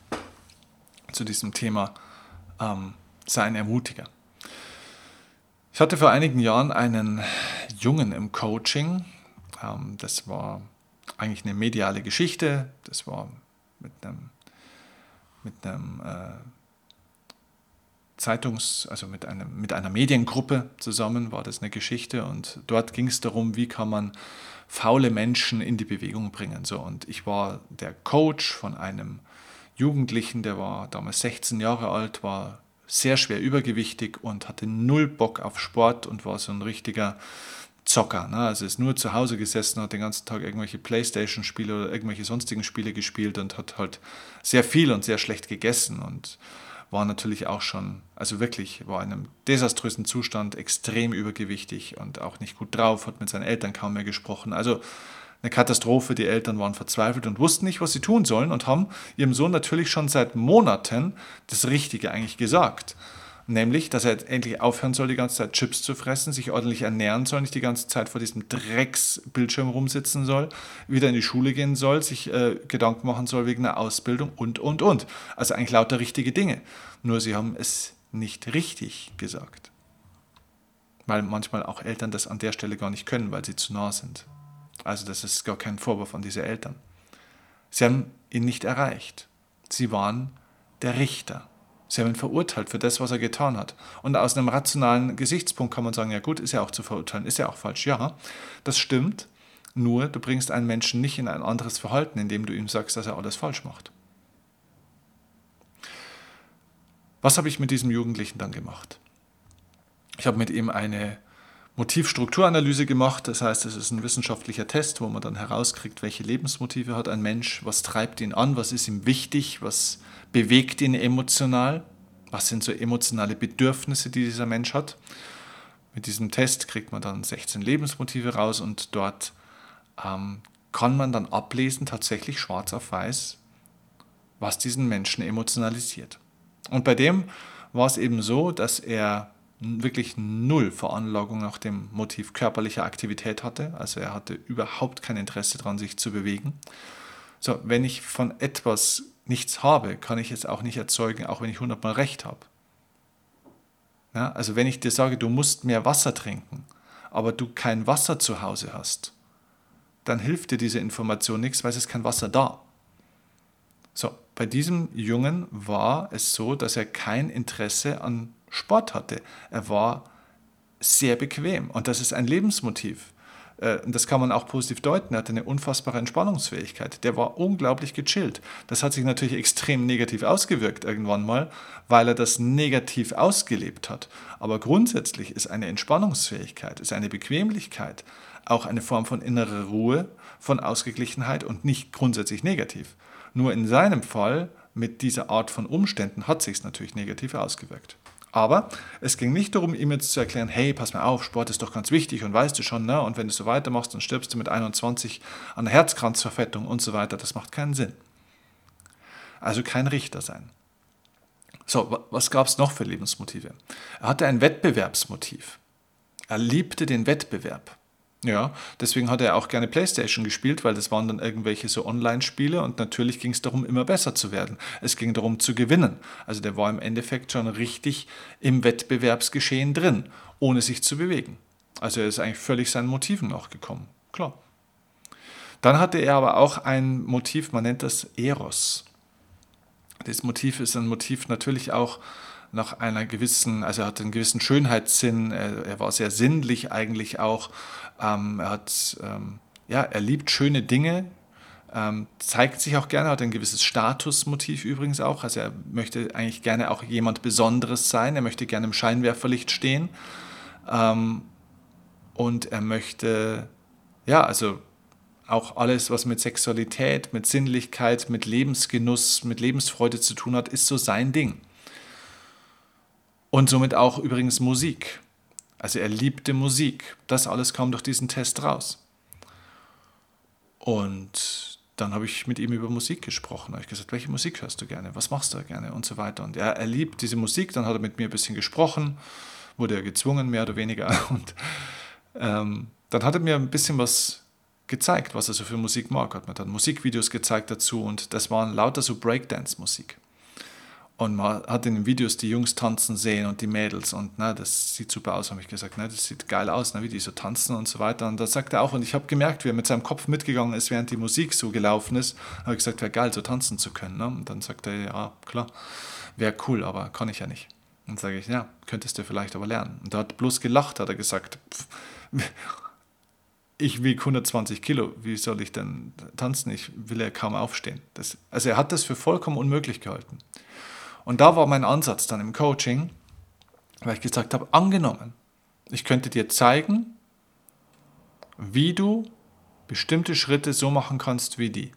zu 1.12 1.24
diesem 1.24 1.52
Thema 1.52 1.94
ähm, 2.60 2.94
sei 3.26 3.42
ein 3.42 3.56
Ermutiger. 3.56 4.04
Ich 5.72 5.80
hatte 5.80 5.96
vor 5.96 6.10
einigen 6.10 6.38
Jahren 6.38 6.70
einen 6.70 7.22
Jungen 7.78 8.12
im 8.12 8.32
Coaching. 8.32 9.04
Ähm, 9.62 9.96
das 9.98 10.28
war 10.28 10.60
eigentlich 11.16 11.44
eine 11.44 11.54
mediale 11.54 12.02
Geschichte. 12.02 12.70
Das 12.84 13.06
war 13.06 13.28
mit 13.84 13.92
einem, 14.04 14.30
mit 15.44 15.54
einem 15.66 16.00
äh, 16.04 16.32
Zeitungs-, 18.16 18.88
also 18.88 19.06
mit, 19.06 19.26
einem, 19.26 19.60
mit 19.60 19.72
einer 19.72 19.90
Mediengruppe 19.90 20.70
zusammen 20.78 21.30
war 21.30 21.42
das 21.42 21.60
eine 21.60 21.70
Geschichte 21.70 22.24
und 22.24 22.60
dort 22.66 22.92
ging 22.92 23.06
es 23.06 23.20
darum, 23.20 23.56
wie 23.56 23.68
kann 23.68 23.88
man 23.88 24.12
faule 24.66 25.10
Menschen 25.10 25.60
in 25.60 25.76
die 25.76 25.84
Bewegung 25.84 26.32
bringen. 26.32 26.64
So, 26.64 26.80
und 26.80 27.08
ich 27.08 27.26
war 27.26 27.60
der 27.70 27.92
Coach 27.92 28.52
von 28.52 28.74
einem 28.76 29.20
Jugendlichen, 29.76 30.42
der 30.42 30.58
war 30.58 30.88
damals 30.88 31.20
16 31.20 31.60
Jahre 31.60 31.88
alt, 31.90 32.22
war 32.22 32.60
sehr 32.86 33.16
schwer 33.16 33.40
übergewichtig 33.40 34.22
und 34.22 34.48
hatte 34.48 34.66
null 34.66 35.08
Bock 35.08 35.40
auf 35.40 35.58
Sport 35.58 36.06
und 36.06 36.24
war 36.24 36.38
so 36.38 36.52
ein 36.52 36.62
richtiger 36.62 37.18
Zocker. 37.94 38.26
Ne? 38.26 38.38
Also 38.38 38.66
ist 38.66 38.80
nur 38.80 38.96
zu 38.96 39.12
Hause 39.12 39.36
gesessen, 39.36 39.80
hat 39.80 39.92
den 39.92 40.00
ganzen 40.00 40.26
Tag 40.26 40.42
irgendwelche 40.42 40.78
Playstation-Spiele 40.78 41.74
oder 41.84 41.92
irgendwelche 41.92 42.24
sonstigen 42.24 42.64
Spiele 42.64 42.92
gespielt 42.92 43.38
und 43.38 43.56
hat 43.56 43.78
halt 43.78 44.00
sehr 44.42 44.64
viel 44.64 44.90
und 44.90 45.04
sehr 45.04 45.16
schlecht 45.18 45.48
gegessen 45.48 46.00
und 46.00 46.38
war 46.90 47.04
natürlich 47.04 47.46
auch 47.46 47.60
schon, 47.60 48.02
also 48.16 48.40
wirklich, 48.40 48.86
war 48.88 49.02
in 49.02 49.12
einem 49.12 49.28
desaströsen 49.46 50.04
Zustand, 50.04 50.56
extrem 50.56 51.12
übergewichtig 51.12 51.96
und 51.98 52.20
auch 52.20 52.40
nicht 52.40 52.58
gut 52.58 52.76
drauf, 52.76 53.06
hat 53.06 53.20
mit 53.20 53.28
seinen 53.28 53.44
Eltern 53.44 53.72
kaum 53.72 53.92
mehr 53.92 54.04
gesprochen. 54.04 54.52
Also 54.52 54.80
eine 55.42 55.50
Katastrophe. 55.50 56.14
Die 56.14 56.26
Eltern 56.26 56.58
waren 56.58 56.74
verzweifelt 56.74 57.26
und 57.26 57.38
wussten 57.38 57.66
nicht, 57.66 57.80
was 57.80 57.92
sie 57.92 58.00
tun 58.00 58.24
sollen 58.24 58.50
und 58.50 58.66
haben 58.66 58.88
ihrem 59.16 59.34
Sohn 59.34 59.52
natürlich 59.52 59.90
schon 59.90 60.08
seit 60.08 60.34
Monaten 60.34 61.12
das 61.46 61.68
Richtige 61.68 62.10
eigentlich 62.10 62.38
gesagt. 62.38 62.96
Nämlich, 63.46 63.90
dass 63.90 64.06
er 64.06 64.28
endlich 64.30 64.62
aufhören 64.62 64.94
soll, 64.94 65.08
die 65.08 65.16
ganze 65.16 65.36
Zeit 65.36 65.52
Chips 65.52 65.82
zu 65.82 65.94
fressen, 65.94 66.32
sich 66.32 66.50
ordentlich 66.50 66.82
ernähren 66.82 67.26
soll, 67.26 67.42
nicht 67.42 67.54
die 67.54 67.60
ganze 67.60 67.88
Zeit 67.88 68.08
vor 68.08 68.18
diesem 68.18 68.48
Drecksbildschirm 68.48 69.68
rumsitzen 69.68 70.24
soll, 70.24 70.48
wieder 70.88 71.08
in 71.08 71.14
die 71.14 71.22
Schule 71.22 71.52
gehen 71.52 71.76
soll, 71.76 72.02
sich 72.02 72.32
äh, 72.32 72.58
Gedanken 72.68 73.06
machen 73.06 73.26
soll 73.26 73.44
wegen 73.44 73.66
einer 73.66 73.76
Ausbildung 73.76 74.32
und, 74.36 74.58
und, 74.58 74.80
und. 74.80 75.06
Also 75.36 75.54
eigentlich 75.54 75.72
lauter 75.72 76.00
richtige 76.00 76.32
Dinge. 76.32 76.62
Nur 77.02 77.20
sie 77.20 77.34
haben 77.34 77.54
es 77.58 77.92
nicht 78.12 78.54
richtig 78.54 79.12
gesagt. 79.18 79.70
Weil 81.06 81.20
manchmal 81.20 81.64
auch 81.64 81.82
Eltern 81.82 82.10
das 82.10 82.26
an 82.26 82.38
der 82.38 82.52
Stelle 82.52 82.78
gar 82.78 82.88
nicht 82.88 83.04
können, 83.04 83.30
weil 83.30 83.44
sie 83.44 83.56
zu 83.56 83.74
nah 83.74 83.92
sind. 83.92 84.24
Also 84.84 85.04
das 85.04 85.22
ist 85.22 85.44
gar 85.44 85.58
kein 85.58 85.78
Vorwurf 85.78 86.14
an 86.14 86.22
diese 86.22 86.42
Eltern. 86.42 86.76
Sie 87.68 87.84
haben 87.84 88.10
ihn 88.30 88.46
nicht 88.46 88.64
erreicht. 88.64 89.28
Sie 89.68 89.90
waren 89.90 90.30
der 90.80 90.98
Richter. 90.98 91.48
Sie 91.94 92.00
haben 92.00 92.08
ihn 92.08 92.16
verurteilt 92.16 92.70
für 92.70 92.80
das, 92.80 92.98
was 92.98 93.12
er 93.12 93.20
getan 93.20 93.56
hat. 93.56 93.76
Und 94.02 94.16
aus 94.16 94.36
einem 94.36 94.48
rationalen 94.48 95.14
Gesichtspunkt 95.14 95.72
kann 95.72 95.84
man 95.84 95.92
sagen, 95.92 96.10
ja 96.10 96.18
gut, 96.18 96.40
ist 96.40 96.50
ja 96.50 96.60
auch 96.60 96.72
zu 96.72 96.82
verurteilen, 96.82 97.24
ist 97.24 97.38
ja 97.38 97.48
auch 97.48 97.56
falsch. 97.56 97.86
Ja, 97.86 98.16
das 98.64 98.78
stimmt. 98.78 99.28
Nur 99.76 100.08
du 100.08 100.18
bringst 100.18 100.50
einen 100.50 100.66
Menschen 100.66 101.00
nicht 101.00 101.20
in 101.20 101.28
ein 101.28 101.44
anderes 101.44 101.78
Verhalten, 101.78 102.18
indem 102.18 102.46
du 102.46 102.52
ihm 102.52 102.66
sagst, 102.66 102.96
dass 102.96 103.06
er 103.06 103.16
alles 103.16 103.36
falsch 103.36 103.62
macht. 103.62 103.92
Was 107.22 107.38
habe 107.38 107.46
ich 107.46 107.60
mit 107.60 107.70
diesem 107.70 107.92
Jugendlichen 107.92 108.38
dann 108.38 108.50
gemacht? 108.50 108.98
Ich 110.18 110.26
habe 110.26 110.36
mit 110.36 110.50
ihm 110.50 110.70
eine 110.70 111.18
Motivstrukturanalyse 111.76 112.86
gemacht. 112.86 113.26
Das 113.26 113.42
heißt, 113.42 113.64
es 113.64 113.76
ist 113.76 113.90
ein 113.90 114.02
wissenschaftlicher 114.02 114.66
Test, 114.66 115.00
wo 115.00 115.08
man 115.08 115.22
dann 115.22 115.36
herauskriegt, 115.36 116.02
welche 116.02 116.22
Lebensmotive 116.22 116.94
hat 116.94 117.08
ein 117.08 117.20
Mensch, 117.20 117.64
was 117.64 117.82
treibt 117.82 118.20
ihn 118.20 118.32
an, 118.32 118.56
was 118.56 118.72
ist 118.72 118.86
ihm 118.86 119.06
wichtig, 119.06 119.60
was 119.60 119.98
bewegt 120.32 120.80
ihn 120.80 120.94
emotional, 120.94 121.82
was 122.30 122.48
sind 122.48 122.62
so 122.62 122.72
emotionale 122.72 123.34
Bedürfnisse, 123.34 124.10
die 124.10 124.24
dieser 124.24 124.46
Mensch 124.46 124.74
hat. 124.74 124.96
Mit 125.94 126.06
diesem 126.06 126.30
Test 126.30 126.68
kriegt 126.68 126.92
man 126.92 127.02
dann 127.02 127.24
16 127.24 127.62
Lebensmotive 127.62 128.34
raus 128.34 128.60
und 128.60 128.94
dort 128.94 129.32
ähm, 130.04 130.42
kann 130.72 130.96
man 130.96 131.12
dann 131.12 131.26
ablesen, 131.26 131.86
tatsächlich 131.86 132.40
schwarz 132.40 132.72
auf 132.72 132.90
weiß, 132.90 133.38
was 134.40 134.58
diesen 134.58 134.88
Menschen 134.88 135.22
emotionalisiert. 135.22 136.18
Und 136.70 136.84
bei 136.84 136.94
dem 136.94 137.24
war 137.72 137.86
es 137.86 137.96
eben 137.96 138.22
so, 138.22 138.50
dass 138.50 138.80
er 138.80 139.33
wirklich 139.60 140.16
null 140.16 140.70
Veranlagung 140.70 141.38
nach 141.38 141.58
dem 141.58 141.88
Motiv 141.92 142.32
körperlicher 142.32 142.84
Aktivität 142.84 143.42
hatte. 143.42 143.74
Also 143.78 144.00
er 144.00 144.12
hatte 144.12 144.34
überhaupt 144.34 145.02
kein 145.02 145.16
Interesse 145.16 145.58
daran, 145.58 145.78
sich 145.78 145.96
zu 145.96 146.12
bewegen. 146.12 146.54
So, 147.40 147.60
wenn 147.64 147.84
ich 147.84 148.02
von 148.02 148.38
etwas 148.40 149.04
nichts 149.26 149.62
habe, 149.62 149.96
kann 149.96 150.18
ich 150.18 150.30
es 150.32 150.46
auch 150.46 150.62
nicht 150.62 150.76
erzeugen, 150.76 151.26
auch 151.26 151.40
wenn 151.40 151.50
ich 151.50 151.60
hundertmal 151.60 151.92
recht 151.92 152.24
habe. 152.24 152.38
Ja, 154.14 154.32
also 154.32 154.54
wenn 154.54 154.66
ich 154.66 154.80
dir 154.80 154.90
sage, 154.90 155.16
du 155.16 155.28
musst 155.28 155.64
mehr 155.64 155.84
Wasser 155.84 156.14
trinken, 156.14 156.64
aber 157.10 157.32
du 157.32 157.48
kein 157.52 157.86
Wasser 157.86 158.18
zu 158.18 158.42
Hause 158.42 158.72
hast, 158.72 159.12
dann 160.04 160.18
hilft 160.18 160.50
dir 160.50 160.58
diese 160.58 160.78
Information 160.78 161.40
nichts, 161.40 161.64
weil 161.64 161.70
es 161.70 161.76
ist 161.76 161.88
kein 161.88 162.04
Wasser 162.04 162.28
da. 162.28 162.60
So, 163.94 164.10
bei 164.34 164.46
diesem 164.46 164.88
Jungen 164.94 165.46
war 165.50 166.08
es 166.12 166.34
so, 166.34 166.54
dass 166.54 166.76
er 166.76 166.84
kein 166.84 167.30
Interesse 167.30 168.02
an 168.02 168.32
Sport 168.54 168.94
hatte. 168.94 169.20
Er 169.50 169.68
war 169.68 170.04
sehr 170.80 171.16
bequem 171.16 171.70
und 171.70 171.88
das 171.88 172.00
ist 172.00 172.12
ein 172.12 172.26
Lebensmotiv. 172.26 173.12
Äh, 173.58 173.78
und 173.80 173.94
das 173.94 174.06
kann 174.06 174.20
man 174.20 174.32
auch 174.32 174.46
positiv 174.46 174.80
deuten. 174.80 175.14
Er 175.14 175.18
hatte 175.18 175.32
eine 175.32 175.44
unfassbare 175.44 175.98
Entspannungsfähigkeit. 175.98 177.04
Der 177.04 177.16
war 177.16 177.38
unglaublich 177.38 177.94
gechillt. 177.94 178.40
Das 178.66 178.82
hat 178.82 178.92
sich 178.92 179.04
natürlich 179.04 179.34
extrem 179.34 179.86
negativ 179.86 180.22
ausgewirkt 180.22 180.84
irgendwann 180.84 181.24
mal, 181.24 181.50
weil 181.88 182.08
er 182.08 182.14
das 182.14 182.38
negativ 182.38 183.12
ausgelebt 183.12 183.90
hat. 183.90 184.08
Aber 184.38 184.60
grundsätzlich 184.60 185.32
ist 185.32 185.46
eine 185.46 185.66
Entspannungsfähigkeit, 185.66 186.80
ist 186.80 186.92
eine 186.92 187.08
Bequemlichkeit 187.08 188.04
auch 188.46 188.66
eine 188.66 188.82
Form 188.82 189.06
von 189.06 189.22
innerer 189.22 189.64
Ruhe, 189.64 190.08
von 190.38 190.60
Ausgeglichenheit 190.60 191.44
und 191.44 191.64
nicht 191.64 191.92
grundsätzlich 191.92 192.44
negativ. 192.44 192.96
Nur 193.32 193.52
in 193.52 193.66
seinem 193.66 194.02
Fall 194.02 194.50
mit 194.74 195.02
dieser 195.02 195.30
Art 195.30 195.50
von 195.50 195.66
Umständen 195.66 196.26
hat 196.26 196.42
sich 196.42 196.58
es 196.58 196.64
natürlich 196.64 196.94
negativ 196.94 197.34
ausgewirkt. 197.34 197.96
Aber 198.34 198.68
es 199.00 199.16
ging 199.16 199.32
nicht 199.32 199.54
darum, 199.54 199.74
ihm 199.74 199.92
jetzt 199.92 200.10
zu 200.10 200.18
erklären, 200.18 200.48
hey, 200.48 200.74
pass 200.74 200.92
mal 200.92 201.04
auf, 201.04 201.22
Sport 201.22 201.50
ist 201.50 201.62
doch 201.62 201.72
ganz 201.72 201.92
wichtig 201.92 202.24
und 202.24 202.32
weißt 202.32 202.58
du 202.58 202.64
schon, 202.64 202.84
ne? 202.84 203.00
und 203.00 203.16
wenn 203.16 203.28
du 203.28 203.32
so 203.32 203.46
weitermachst, 203.46 203.94
dann 203.94 204.00
stirbst 204.00 204.34
du 204.34 204.38
mit 204.38 204.48
21 204.48 205.20
an 205.54 205.68
Herzkranzverfettung 205.68 206.66
und 206.66 206.82
so 206.82 206.92
weiter. 206.92 207.16
Das 207.16 207.36
macht 207.36 207.52
keinen 207.52 207.74
Sinn. 207.74 207.92
Also 209.40 209.62
kein 209.62 209.86
Richter 209.86 210.20
sein. 210.20 210.50
So, 211.64 212.04
was 212.10 212.32
gab 212.32 212.48
es 212.48 212.58
noch 212.58 212.72
für 212.72 212.82
Lebensmotive? 212.82 213.54
Er 214.00 214.08
hatte 214.08 214.26
ein 214.26 214.40
Wettbewerbsmotiv. 214.40 215.60
Er 216.26 216.38
liebte 216.38 216.86
den 216.86 217.06
Wettbewerb. 217.06 217.76
Ja, 218.24 218.54
deswegen 218.80 219.10
hat 219.10 219.20
er 219.20 219.36
auch 219.36 219.48
gerne 219.48 219.68
Playstation 219.68 220.24
gespielt, 220.24 220.64
weil 220.64 220.72
das 220.72 220.90
waren 220.90 221.08
dann 221.08 221.18
irgendwelche 221.18 221.68
so 221.68 221.84
Online-Spiele 221.84 222.62
und 222.62 222.78
natürlich 222.78 223.20
ging 223.20 223.32
es 223.32 223.42
darum, 223.42 223.66
immer 223.66 223.84
besser 223.84 224.14
zu 224.14 224.32
werden. 224.32 224.56
Es 224.80 224.96
ging 224.96 225.12
darum 225.12 225.38
zu 225.40 225.54
gewinnen. 225.54 225.98
Also 226.26 226.40
der 226.40 226.56
war 226.56 226.70
im 226.70 226.78
Endeffekt 226.78 227.32
schon 227.32 227.46
richtig 227.46 228.08
im 228.40 228.64
Wettbewerbsgeschehen 228.64 229.74
drin, 229.74 230.04
ohne 230.38 230.62
sich 230.62 230.82
zu 230.82 230.96
bewegen. 230.96 231.36
Also 231.80 232.00
er 232.00 232.06
ist 232.06 232.18
eigentlich 232.18 232.38
völlig 232.38 232.70
seinen 232.70 232.88
Motiven 232.88 233.28
nachgekommen. 233.28 233.88
Klar. 234.10 234.32
Dann 235.60 235.78
hatte 235.78 235.98
er 235.98 236.14
aber 236.14 236.38
auch 236.38 236.58
ein 236.58 237.02
Motiv, 237.02 237.52
man 237.52 237.64
nennt 237.64 237.82
das 237.82 238.04
Eros. 238.16 238.86
Das 240.06 240.22
Motiv 240.22 240.60
ist 240.60 240.76
ein 240.76 240.86
Motiv 240.86 241.28
natürlich 241.28 241.72
auch 241.72 242.00
nach 242.54 242.78
einer 242.78 243.04
gewissen, 243.04 243.64
also 243.64 243.82
er 243.82 243.88
hatte 243.88 244.02
einen 244.02 244.12
gewissen 244.12 244.40
Schönheitssinn, 244.40 245.32
er, 245.32 245.66
er 245.66 245.80
war 245.80 245.92
sehr 245.92 246.10
sinnlich 246.10 246.72
eigentlich 246.72 247.18
auch. 247.18 247.50
Ähm, 248.00 248.40
er 248.40 248.50
hat, 248.50 248.96
ähm, 249.02 249.40
ja, 249.68 249.82
er 249.82 250.00
liebt 250.00 250.30
schöne 250.30 250.62
Dinge, 250.62 251.06
ähm, 251.74 252.06
zeigt 252.18 252.60
sich 252.60 252.76
auch 252.76 252.88
gerne, 252.88 253.10
hat 253.10 253.20
ein 253.20 253.30
gewisses 253.30 253.62
Statusmotiv 253.62 254.64
übrigens 254.64 255.00
auch. 255.00 255.24
Also 255.24 255.40
er 255.40 255.52
möchte 255.70 256.14
eigentlich 256.14 256.42
gerne 256.42 256.70
auch 256.70 256.82
jemand 256.82 257.22
Besonderes 257.22 257.90
sein, 257.90 258.16
er 258.16 258.22
möchte 258.22 258.46
gerne 258.46 258.66
im 258.66 258.72
Scheinwerferlicht 258.72 259.50
stehen. 259.50 259.88
Ähm, 260.70 261.22
und 262.14 262.52
er 262.52 262.60
möchte, 262.60 263.48
ja, 264.06 264.22
also 264.22 264.60
auch 265.26 265.56
alles, 265.56 265.90
was 265.90 266.04
mit 266.04 266.20
Sexualität, 266.20 267.12
mit 267.12 267.26
Sinnlichkeit, 267.26 268.08
mit 268.10 268.26
Lebensgenuss, 268.26 269.24
mit 269.24 269.40
Lebensfreude 269.40 269.98
zu 269.98 270.14
tun 270.14 270.36
hat, 270.36 270.48
ist 270.48 270.66
so 270.66 270.76
sein 270.76 271.12
Ding. 271.12 271.40
Und 273.34 273.50
somit 273.50 273.74
auch 273.74 273.98
übrigens 273.98 274.38
Musik. 274.38 275.00
Also 275.58 275.80
er 275.80 275.88
liebte 275.88 276.32
Musik. 276.32 276.96
Das 277.08 277.26
alles 277.26 277.52
kam 277.52 277.72
durch 277.72 277.82
diesen 277.82 278.06
Test 278.06 278.44
raus. 278.44 278.78
Und 280.60 281.58
dann 281.74 281.94
habe 281.94 282.04
ich 282.04 282.28
mit 282.28 282.38
ihm 282.38 282.52
über 282.52 282.70
Musik 282.70 283.02
gesprochen. 283.02 283.50
Da 283.50 283.56
habe 283.56 283.62
ich 283.64 283.68
gesagt, 283.68 283.90
welche 283.90 284.08
Musik 284.08 284.40
hörst 284.40 284.60
du 284.60 284.66
gerne? 284.66 284.94
Was 284.94 285.10
machst 285.10 285.34
du 285.34 285.42
gerne? 285.42 285.72
Und 285.72 285.84
so 285.84 285.96
weiter. 285.96 286.22
Und 286.22 286.36
er, 286.36 286.50
er 286.52 286.66
liebt 286.66 287.02
diese 287.02 287.16
Musik. 287.16 287.52
Dann 287.52 287.66
hat 287.66 287.72
er 287.72 287.80
mit 287.80 287.98
mir 287.98 288.06
ein 288.06 288.10
bisschen 288.10 288.36
gesprochen, 288.36 288.98
wurde 289.56 289.74
er 289.74 289.82
gezwungen, 289.82 290.30
mehr 290.30 290.44
oder 290.44 290.54
weniger. 290.54 290.96
Und 291.10 291.34
ähm, 292.14 292.68
dann 292.90 293.02
hat 293.02 293.14
er 293.14 293.20
mir 293.20 293.34
ein 293.34 293.50
bisschen 293.50 293.78
was 293.78 294.22
gezeigt, 294.68 295.16
was 295.16 295.26
er 295.26 295.34
so 295.34 295.42
für 295.42 295.56
Musik 295.56 295.90
mag. 295.90 296.14
Hat 296.14 296.28
mir 296.28 296.34
dann 296.34 296.50
Musikvideos 296.50 297.10
gezeigt 297.10 297.50
dazu 297.50 297.82
und 297.82 298.14
das 298.14 298.30
waren 298.30 298.54
lauter 298.54 298.80
so 298.80 298.94
Breakdance-Musik. 298.94 299.96
Und 300.96 301.16
man 301.16 301.42
hat 301.46 301.66
in 301.66 301.74
den 301.74 301.86
Videos 301.86 302.16
die 302.16 302.28
Jungs 302.28 302.54
tanzen 302.54 302.96
sehen 302.96 303.26
und 303.26 303.40
die 303.40 303.48
Mädels 303.48 303.92
und 303.92 304.12
na, 304.16 304.32
das 304.32 304.76
sieht 304.76 304.92
super 304.92 305.14
aus, 305.14 305.32
habe 305.32 305.40
ich 305.40 305.48
gesagt. 305.48 305.76
Ne, 305.76 305.88
das 305.88 306.04
sieht 306.04 306.28
geil 306.28 306.48
aus, 306.48 306.72
ne, 306.74 306.82
wie 306.82 306.88
die 306.88 307.00
so 307.00 307.10
tanzen 307.10 307.56
und 307.56 307.66
so 307.66 307.80
weiter. 307.80 308.06
Und 308.06 308.20
da 308.20 308.28
sagt 308.28 308.52
er 308.52 308.62
auch, 308.62 308.72
und 308.72 308.82
ich 308.82 308.94
habe 308.94 309.06
gemerkt, 309.08 309.44
wie 309.44 309.48
er 309.48 309.54
mit 309.54 309.66
seinem 309.66 309.82
Kopf 309.82 310.06
mitgegangen 310.06 310.54
ist, 310.54 310.70
während 310.70 310.92
die 310.92 310.96
Musik 310.96 311.34
so 311.34 311.50
gelaufen 311.50 311.96
ist. 311.96 312.16
habe 312.42 312.52
ich 312.52 312.58
gesagt, 312.58 312.80
wäre 312.80 312.92
geil, 312.92 313.12
so 313.12 313.22
tanzen 313.22 313.58
zu 313.58 313.72
können. 313.72 313.96
Ne? 313.96 314.06
Und 314.06 314.30
dann 314.30 314.40
sagt 314.40 314.68
er, 314.68 314.76
ja, 314.76 315.12
klar, 315.26 315.48
wäre 316.16 316.34
cool, 316.46 316.62
aber 316.62 316.90
kann 316.90 317.08
ich 317.08 317.18
ja 317.18 317.26
nicht. 317.26 317.48
Und 317.88 317.98
sage 317.98 318.16
ich, 318.16 318.28
ja, 318.28 318.48
könntest 318.66 318.96
du 318.96 319.02
vielleicht 319.02 319.34
aber 319.34 319.48
lernen. 319.48 319.80
Und 319.82 319.94
er 319.94 320.00
hat 320.00 320.16
bloß 320.16 320.40
gelacht, 320.40 320.78
hat 320.78 320.88
er 320.88 320.94
gesagt, 320.94 321.38
pff, 321.52 321.66
ich 323.58 323.82
wiege 323.82 324.00
120 324.00 324.62
Kilo, 324.62 324.94
wie 325.02 325.16
soll 325.16 325.40
ich 325.40 325.52
denn 325.52 325.92
tanzen? 326.16 326.50
Ich 326.50 326.70
will 326.76 327.00
ja 327.00 327.10
kaum 327.10 327.34
aufstehen. 327.34 327.80
Das, 327.94 328.16
also 328.30 328.48
er 328.48 328.56
hat 328.56 328.72
das 328.72 328.84
für 328.84 328.96
vollkommen 328.96 329.36
unmöglich 329.36 329.80
gehalten. 329.80 330.18
Und 331.04 331.20
da 331.20 331.36
war 331.36 331.46
mein 331.46 331.64
Ansatz 331.64 332.06
dann 332.06 332.20
im 332.20 332.32
Coaching, 332.32 332.90
weil 333.80 333.94
ich 333.94 334.00
gesagt 334.00 334.34
habe, 334.34 334.48
angenommen, 334.52 335.12
ich 335.70 335.84
könnte 335.84 336.10
dir 336.10 336.28
zeigen, 336.28 336.96
wie 338.38 338.74
du 338.74 339.04
bestimmte 339.68 340.14
Schritte 340.14 340.52
so 340.52 340.70
machen 340.70 340.98
kannst 340.98 341.38
wie 341.38 341.50
die. 341.50 341.72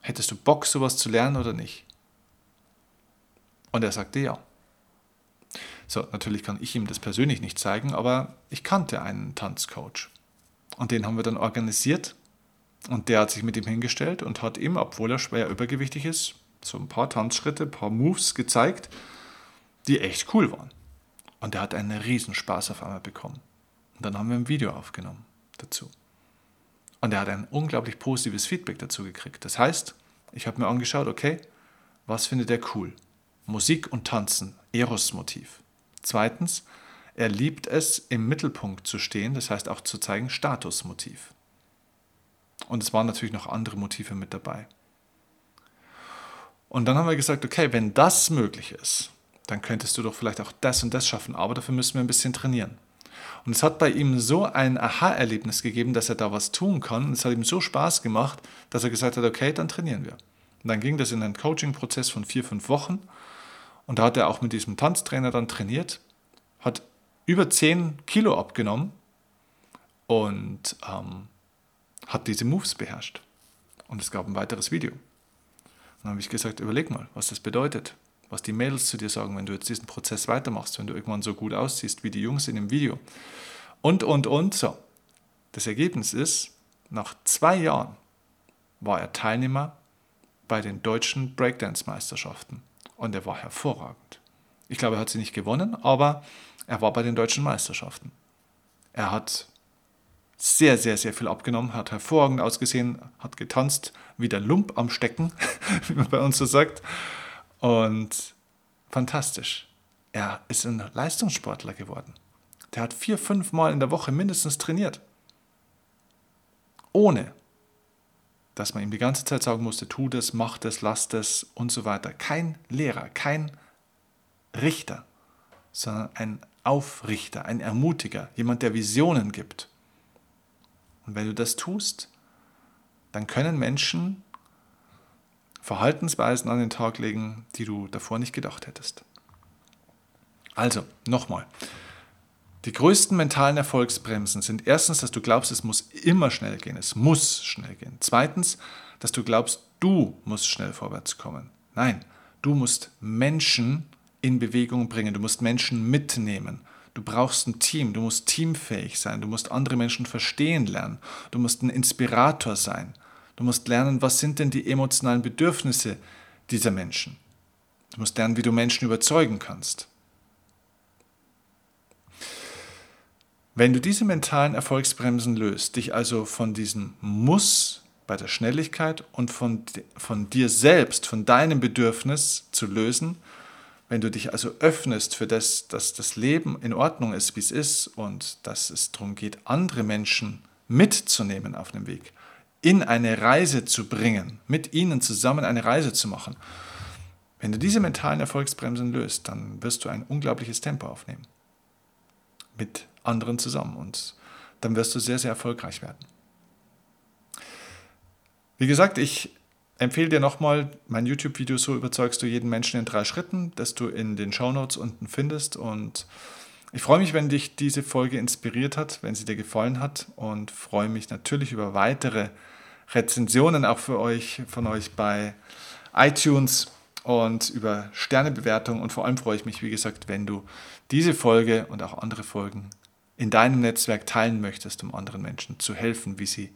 Hättest 0.00 0.30
du 0.30 0.36
Bock, 0.36 0.66
sowas 0.66 0.96
zu 0.96 1.08
lernen 1.08 1.36
oder 1.36 1.52
nicht? 1.52 1.84
Und 3.72 3.84
er 3.84 3.92
sagte 3.92 4.20
ja. 4.20 4.38
So, 5.86 6.06
natürlich 6.12 6.42
kann 6.42 6.58
ich 6.60 6.74
ihm 6.74 6.86
das 6.86 6.98
persönlich 6.98 7.40
nicht 7.40 7.58
zeigen, 7.58 7.94
aber 7.94 8.34
ich 8.50 8.62
kannte 8.62 9.02
einen 9.02 9.34
Tanzcoach. 9.34 10.10
Und 10.76 10.90
den 10.90 11.06
haben 11.06 11.16
wir 11.16 11.22
dann 11.22 11.36
organisiert. 11.36 12.14
Und 12.90 13.08
der 13.08 13.20
hat 13.20 13.30
sich 13.30 13.42
mit 13.42 13.56
ihm 13.56 13.64
hingestellt 13.64 14.22
und 14.22 14.42
hat 14.42 14.56
ihm, 14.58 14.76
obwohl 14.76 15.10
er 15.10 15.18
schwer 15.18 15.48
übergewichtig 15.48 16.04
ist, 16.04 16.36
so 16.62 16.78
ein 16.78 16.88
paar 16.88 17.10
Tanzschritte, 17.10 17.64
ein 17.64 17.70
paar 17.70 17.90
Moves 17.90 18.34
gezeigt, 18.34 18.88
die 19.86 20.00
echt 20.00 20.32
cool 20.34 20.52
waren. 20.52 20.70
Und 21.40 21.54
er 21.54 21.60
hat 21.60 21.74
einen 21.74 21.98
riesen 22.00 22.34
Spaß 22.34 22.70
auf 22.70 22.82
einmal 22.82 23.00
bekommen. 23.00 23.40
Und 23.96 24.04
dann 24.04 24.18
haben 24.18 24.28
wir 24.28 24.36
ein 24.36 24.48
Video 24.48 24.70
aufgenommen 24.70 25.24
dazu. 25.56 25.90
Und 27.00 27.12
er 27.12 27.20
hat 27.20 27.28
ein 27.28 27.46
unglaublich 27.50 27.98
positives 27.98 28.46
Feedback 28.46 28.78
dazu 28.78 29.04
gekriegt. 29.04 29.44
Das 29.44 29.58
heißt, 29.58 29.94
ich 30.32 30.46
habe 30.46 30.60
mir 30.60 30.66
angeschaut, 30.66 31.06
okay, 31.06 31.40
was 32.06 32.26
findet 32.26 32.50
er 32.50 32.60
cool? 32.74 32.92
Musik 33.46 33.92
und 33.92 34.06
Tanzen, 34.06 34.56
Eros-Motiv. 34.72 35.62
Zweitens, 36.02 36.64
er 37.14 37.28
liebt 37.28 37.66
es, 37.66 37.98
im 37.98 38.28
Mittelpunkt 38.28 38.86
zu 38.86 38.98
stehen, 38.98 39.34
das 39.34 39.50
heißt 39.50 39.68
auch 39.68 39.80
zu 39.80 39.98
zeigen, 39.98 40.30
Statusmotiv. 40.30 41.32
Und 42.68 42.82
es 42.82 42.92
waren 42.92 43.06
natürlich 43.06 43.32
noch 43.32 43.46
andere 43.46 43.76
Motive 43.76 44.14
mit 44.14 44.34
dabei. 44.34 44.68
Und 46.68 46.86
dann 46.86 46.96
haben 46.96 47.08
wir 47.08 47.16
gesagt, 47.16 47.44
okay, 47.44 47.72
wenn 47.72 47.94
das 47.94 48.30
möglich 48.30 48.72
ist, 48.72 49.10
dann 49.46 49.62
könntest 49.62 49.96
du 49.96 50.02
doch 50.02 50.14
vielleicht 50.14 50.40
auch 50.40 50.52
das 50.60 50.82
und 50.82 50.92
das 50.92 51.08
schaffen, 51.08 51.34
aber 51.34 51.54
dafür 51.54 51.74
müssen 51.74 51.94
wir 51.94 52.00
ein 52.02 52.06
bisschen 52.06 52.32
trainieren. 52.32 52.76
Und 53.46 53.52
es 53.52 53.62
hat 53.62 53.78
bei 53.78 53.90
ihm 53.90 54.20
so 54.20 54.44
ein 54.44 54.78
Aha-Erlebnis 54.78 55.62
gegeben, 55.62 55.94
dass 55.94 56.08
er 56.10 56.16
da 56.16 56.32
was 56.32 56.52
tun 56.52 56.80
kann. 56.80 57.06
Und 57.06 57.12
es 57.12 57.24
hat 57.24 57.32
ihm 57.32 57.44
so 57.44 57.60
Spaß 57.60 58.02
gemacht, 58.02 58.40
dass 58.68 58.84
er 58.84 58.90
gesagt 58.90 59.16
hat, 59.16 59.24
okay, 59.24 59.52
dann 59.52 59.68
trainieren 59.68 60.04
wir. 60.04 60.12
Und 60.62 60.68
dann 60.68 60.80
ging 60.80 60.98
das 60.98 61.12
in 61.12 61.22
einen 61.22 61.34
Coaching-Prozess 61.34 62.10
von 62.10 62.24
vier, 62.24 62.44
fünf 62.44 62.68
Wochen. 62.68 62.98
Und 63.86 63.98
da 63.98 64.04
hat 64.04 64.16
er 64.16 64.28
auch 64.28 64.42
mit 64.42 64.52
diesem 64.52 64.76
Tanztrainer 64.76 65.30
dann 65.30 65.48
trainiert, 65.48 66.00
hat 66.60 66.82
über 67.24 67.48
zehn 67.48 67.94
Kilo 68.06 68.38
abgenommen 68.38 68.92
und 70.06 70.76
ähm, 70.86 71.28
hat 72.06 72.26
diese 72.26 72.44
Moves 72.44 72.74
beherrscht. 72.74 73.22
Und 73.86 74.02
es 74.02 74.10
gab 74.10 74.26
ein 74.26 74.34
weiteres 74.34 74.70
Video. 74.70 74.92
Dann 76.08 76.14
habe 76.14 76.22
ich 76.22 76.30
gesagt, 76.30 76.60
überleg 76.60 76.88
mal, 76.88 77.06
was 77.12 77.28
das 77.28 77.38
bedeutet, 77.38 77.94
was 78.30 78.40
die 78.40 78.54
Mädels 78.54 78.86
zu 78.86 78.96
dir 78.96 79.10
sagen, 79.10 79.36
wenn 79.36 79.44
du 79.44 79.52
jetzt 79.52 79.68
diesen 79.68 79.84
Prozess 79.84 80.26
weitermachst, 80.26 80.78
wenn 80.78 80.86
du 80.86 80.94
irgendwann 80.94 81.20
so 81.20 81.34
gut 81.34 81.52
aussiehst 81.52 82.02
wie 82.02 82.10
die 82.10 82.22
Jungs 82.22 82.48
in 82.48 82.54
dem 82.54 82.70
Video. 82.70 82.98
Und, 83.82 84.02
und, 84.04 84.26
und, 84.26 84.54
so. 84.54 84.78
Das 85.52 85.66
Ergebnis 85.66 86.14
ist, 86.14 86.52
nach 86.88 87.14
zwei 87.24 87.56
Jahren 87.56 87.94
war 88.80 88.98
er 89.02 89.12
Teilnehmer 89.12 89.76
bei 90.48 90.62
den 90.62 90.82
deutschen 90.82 91.34
Breakdance-Meisterschaften. 91.34 92.62
Und 92.96 93.14
er 93.14 93.26
war 93.26 93.36
hervorragend. 93.36 94.18
Ich 94.70 94.78
glaube, 94.78 94.96
er 94.96 95.00
hat 95.00 95.10
sie 95.10 95.18
nicht 95.18 95.34
gewonnen, 95.34 95.74
aber 95.74 96.24
er 96.66 96.80
war 96.80 96.94
bei 96.94 97.02
den 97.02 97.16
deutschen 97.16 97.44
Meisterschaften. 97.44 98.12
Er 98.94 99.10
hat 99.10 99.46
sehr, 100.38 100.78
sehr, 100.78 100.96
sehr 100.96 101.12
viel 101.12 101.28
abgenommen, 101.28 101.74
hat 101.74 101.90
hervorragend 101.90 102.40
ausgesehen, 102.40 103.02
hat 103.18 103.36
getanzt, 103.36 103.92
wie 104.16 104.28
der 104.28 104.40
Lump 104.40 104.78
am 104.78 104.88
Stecken, 104.88 105.32
wie 105.88 105.94
man 105.94 106.08
bei 106.08 106.20
uns 106.20 106.38
so 106.38 106.46
sagt. 106.46 106.80
Und 107.58 108.34
fantastisch. 108.88 109.68
Er 110.12 110.40
ist 110.48 110.64
ein 110.64 110.82
Leistungssportler 110.94 111.74
geworden. 111.74 112.14
Der 112.74 112.82
hat 112.82 112.94
vier, 112.94 113.18
fünf 113.18 113.52
Mal 113.52 113.72
in 113.72 113.80
der 113.80 113.90
Woche 113.90 114.12
mindestens 114.12 114.58
trainiert. 114.58 115.00
Ohne, 116.92 117.32
dass 118.54 118.74
man 118.74 118.82
ihm 118.82 118.90
die 118.90 118.98
ganze 118.98 119.24
Zeit 119.24 119.42
sagen 119.42 119.62
musste, 119.62 119.88
tu 119.88 120.08
das, 120.08 120.32
mach 120.32 120.58
das, 120.58 120.80
lass 120.80 121.08
das 121.08 121.46
und 121.54 121.72
so 121.72 121.84
weiter. 121.84 122.12
Kein 122.12 122.58
Lehrer, 122.68 123.08
kein 123.08 123.50
Richter, 124.60 125.04
sondern 125.72 126.10
ein 126.14 126.40
Aufrichter, 126.64 127.44
ein 127.44 127.60
Ermutiger, 127.60 128.28
jemand, 128.36 128.62
der 128.62 128.74
Visionen 128.74 129.32
gibt. 129.32 129.68
Und 131.08 131.14
wenn 131.14 131.26
du 131.26 131.32
das 131.32 131.56
tust, 131.56 132.10
dann 133.12 133.26
können 133.26 133.58
Menschen 133.58 134.22
Verhaltensweisen 135.62 136.50
an 136.50 136.58
den 136.58 136.68
Tag 136.68 136.98
legen, 136.98 137.46
die 137.54 137.64
du 137.64 137.88
davor 137.88 138.18
nicht 138.18 138.34
gedacht 138.34 138.66
hättest. 138.66 139.04
Also, 140.54 140.84
nochmal. 141.06 141.46
Die 142.66 142.72
größten 142.72 143.16
mentalen 143.16 143.56
Erfolgsbremsen 143.56 144.42
sind 144.42 144.66
erstens, 144.66 144.98
dass 144.98 145.10
du 145.10 145.22
glaubst, 145.22 145.50
es 145.50 145.64
muss 145.64 145.80
immer 145.80 146.30
schnell 146.30 146.58
gehen. 146.58 146.76
Es 146.76 146.94
muss 146.94 147.42
schnell 147.42 147.74
gehen. 147.76 147.96
Zweitens, 148.00 148.58
dass 149.00 149.10
du 149.10 149.24
glaubst, 149.24 149.62
du 149.80 150.20
musst 150.26 150.46
schnell 150.46 150.74
vorwärts 150.74 151.16
kommen. 151.16 151.48
Nein, 151.74 152.04
du 152.42 152.54
musst 152.54 152.90
Menschen 153.00 153.86
in 154.20 154.38
Bewegung 154.38 154.90
bringen. 154.90 155.14
Du 155.14 155.20
musst 155.20 155.40
Menschen 155.40 155.88
mitnehmen. 155.90 156.60
Du 156.94 157.02
brauchst 157.02 157.46
ein 157.46 157.58
Team, 157.58 157.92
du 157.92 158.00
musst 158.00 158.26
teamfähig 158.26 158.98
sein, 158.98 159.20
du 159.20 159.28
musst 159.28 159.52
andere 159.52 159.76
Menschen 159.76 160.06
verstehen 160.06 160.66
lernen, 160.66 160.98
du 161.30 161.38
musst 161.38 161.62
ein 161.62 161.70
Inspirator 161.70 162.56
sein, 162.56 162.94
du 163.36 163.44
musst 163.44 163.68
lernen, 163.68 164.02
was 164.02 164.18
sind 164.18 164.38
denn 164.38 164.50
die 164.50 164.70
emotionalen 164.70 165.22
Bedürfnisse 165.22 165.96
dieser 166.50 166.70
Menschen. 166.70 167.16
Du 167.94 168.00
musst 168.00 168.16
lernen, 168.18 168.36
wie 168.36 168.42
du 168.42 168.52
Menschen 168.52 168.84
überzeugen 168.84 169.38
kannst. 169.38 169.88
Wenn 173.54 173.72
du 173.72 173.80
diese 173.80 174.04
mentalen 174.04 174.54
Erfolgsbremsen 174.54 175.34
löst, 175.34 175.74
dich 175.74 175.92
also 175.92 176.24
von 176.24 176.54
diesem 176.54 176.94
Muss 177.00 177.82
bei 178.06 178.16
der 178.16 178.28
Schnelligkeit 178.28 179.02
und 179.12 179.32
von, 179.32 179.64
von 179.96 180.30
dir 180.30 180.48
selbst, 180.48 181.06
von 181.06 181.24
deinem 181.24 181.58
Bedürfnis 181.58 182.46
zu 182.52 182.66
lösen, 182.66 183.16
wenn 183.88 184.00
du 184.00 184.10
dich 184.10 184.32
also 184.32 184.52
öffnest 184.60 185.14
für 185.14 185.26
das, 185.26 185.68
dass 185.68 185.94
das 185.94 186.16
Leben 186.16 186.60
in 186.60 186.72
Ordnung 186.72 187.14
ist, 187.14 187.36
wie 187.36 187.40
es 187.40 187.50
ist 187.50 187.86
und 187.86 188.46
dass 188.46 188.70
es 188.70 188.92
darum 188.92 189.14
geht, 189.14 189.38
andere 189.44 189.82
Menschen 189.82 190.42
mitzunehmen 190.68 191.54
auf 191.54 191.72
dem 191.72 191.86
Weg, 191.86 192.12
in 192.60 192.82
eine 192.82 193.20
Reise 193.22 193.64
zu 193.64 193.88
bringen, 193.88 194.40
mit 194.46 194.74
ihnen 194.74 195.00
zusammen 195.00 195.44
eine 195.44 195.64
Reise 195.64 195.92
zu 195.92 196.08
machen, 196.08 196.36
Wenn 197.40 197.52
du 197.52 197.58
diese 197.58 197.80
mentalen 197.80 198.20
Erfolgsbremsen 198.20 198.92
löst, 198.92 199.28
dann 199.28 199.62
wirst 199.62 199.84
du 199.84 199.88
ein 199.88 200.02
unglaubliches 200.02 200.60
Tempo 200.60 200.86
aufnehmen. 200.86 201.26
Mit 202.56 202.86
anderen 203.04 203.38
zusammen 203.38 203.76
und 203.76 204.14
dann 204.60 204.74
wirst 204.74 204.94
du 204.94 204.98
sehr, 204.98 205.18
sehr 205.18 205.30
erfolgreich 205.30 205.82
werden. 205.82 205.98
Wie 208.58 208.66
gesagt, 208.66 208.98
ich 208.98 209.30
empfehle 209.78 210.08
dir 210.08 210.20
nochmal 210.20 210.70
mein 210.86 211.06
YouTube-Video 211.06 211.56
So 211.56 211.74
überzeugst 211.74 212.22
du 212.22 212.26
jeden 212.26 212.50
Menschen 212.50 212.78
in 212.78 212.84
drei 212.84 213.04
Schritten, 213.04 213.52
das 213.56 213.74
du 213.74 213.88
in 213.88 214.16
den 214.16 214.32
Shownotes 214.32 214.76
unten 214.76 215.06
findest. 215.06 215.56
Und 215.56 216.06
ich 216.72 216.82
freue 216.82 216.98
mich, 216.98 217.14
wenn 217.14 217.28
dich 217.28 217.56
diese 217.56 217.82
Folge 217.82 218.18
inspiriert 218.18 218.76
hat, 218.76 218.98
wenn 219.02 219.14
sie 219.14 219.24
dir 219.24 219.36
gefallen 219.36 219.80
hat 219.80 220.06
und 220.16 220.50
freue 220.50 220.88
mich 220.88 221.08
natürlich 221.10 221.52
über 221.52 221.74
weitere 221.74 222.28
Rezensionen 222.92 223.64
auch 223.64 223.78
für 223.78 223.98
euch, 223.98 224.42
von 224.46 224.66
euch 224.66 224.92
bei 224.92 225.34
iTunes 225.94 226.70
und 227.04 227.50
über 227.50 227.88
Sternebewertung 227.92 228.82
und 228.82 228.92
vor 228.92 229.06
allem 229.06 229.16
freue 229.16 229.36
ich 229.36 229.46
mich, 229.46 229.62
wie 229.62 229.70
gesagt, 229.70 230.08
wenn 230.08 230.26
du 230.26 230.44
diese 230.90 231.14
Folge 231.14 231.66
und 231.68 231.82
auch 231.82 231.98
andere 231.98 232.22
Folgen 232.22 232.68
in 233.16 233.30
deinem 233.30 233.60
Netzwerk 233.60 234.06
teilen 234.06 234.40
möchtest, 234.40 234.82
um 234.82 234.94
anderen 234.94 235.22
Menschen 235.22 235.58
zu 235.58 235.74
helfen, 235.74 236.18
wie 236.18 236.26
sie 236.26 236.50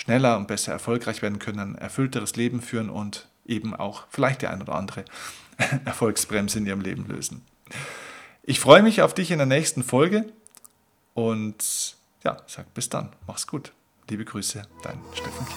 schneller 0.00 0.36
und 0.38 0.48
besser 0.48 0.72
erfolgreich 0.72 1.20
werden 1.22 1.38
können, 1.38 1.60
ein 1.60 1.74
erfüllteres 1.74 2.36
Leben 2.36 2.62
führen 2.62 2.88
und 2.88 3.28
eben 3.44 3.74
auch 3.74 4.04
vielleicht 4.08 4.42
die 4.42 4.46
ein 4.46 4.62
oder 4.62 4.74
andere 4.74 5.04
Erfolgsbremse 5.84 6.58
in 6.58 6.66
ihrem 6.66 6.80
Leben 6.80 7.06
lösen. 7.06 7.42
Ich 8.42 8.60
freue 8.60 8.82
mich 8.82 9.02
auf 9.02 9.12
dich 9.14 9.30
in 9.30 9.38
der 9.38 9.46
nächsten 9.46 9.82
Folge 9.82 10.32
und 11.14 11.96
ja, 12.24 12.38
sag 12.46 12.72
bis 12.74 12.88
dann. 12.88 13.10
Mach's 13.26 13.46
gut. 13.46 13.72
Liebe 14.08 14.24
Grüße, 14.24 14.62
dein 14.82 14.98
Steffen 15.12 15.46
Kiel. 15.46 15.56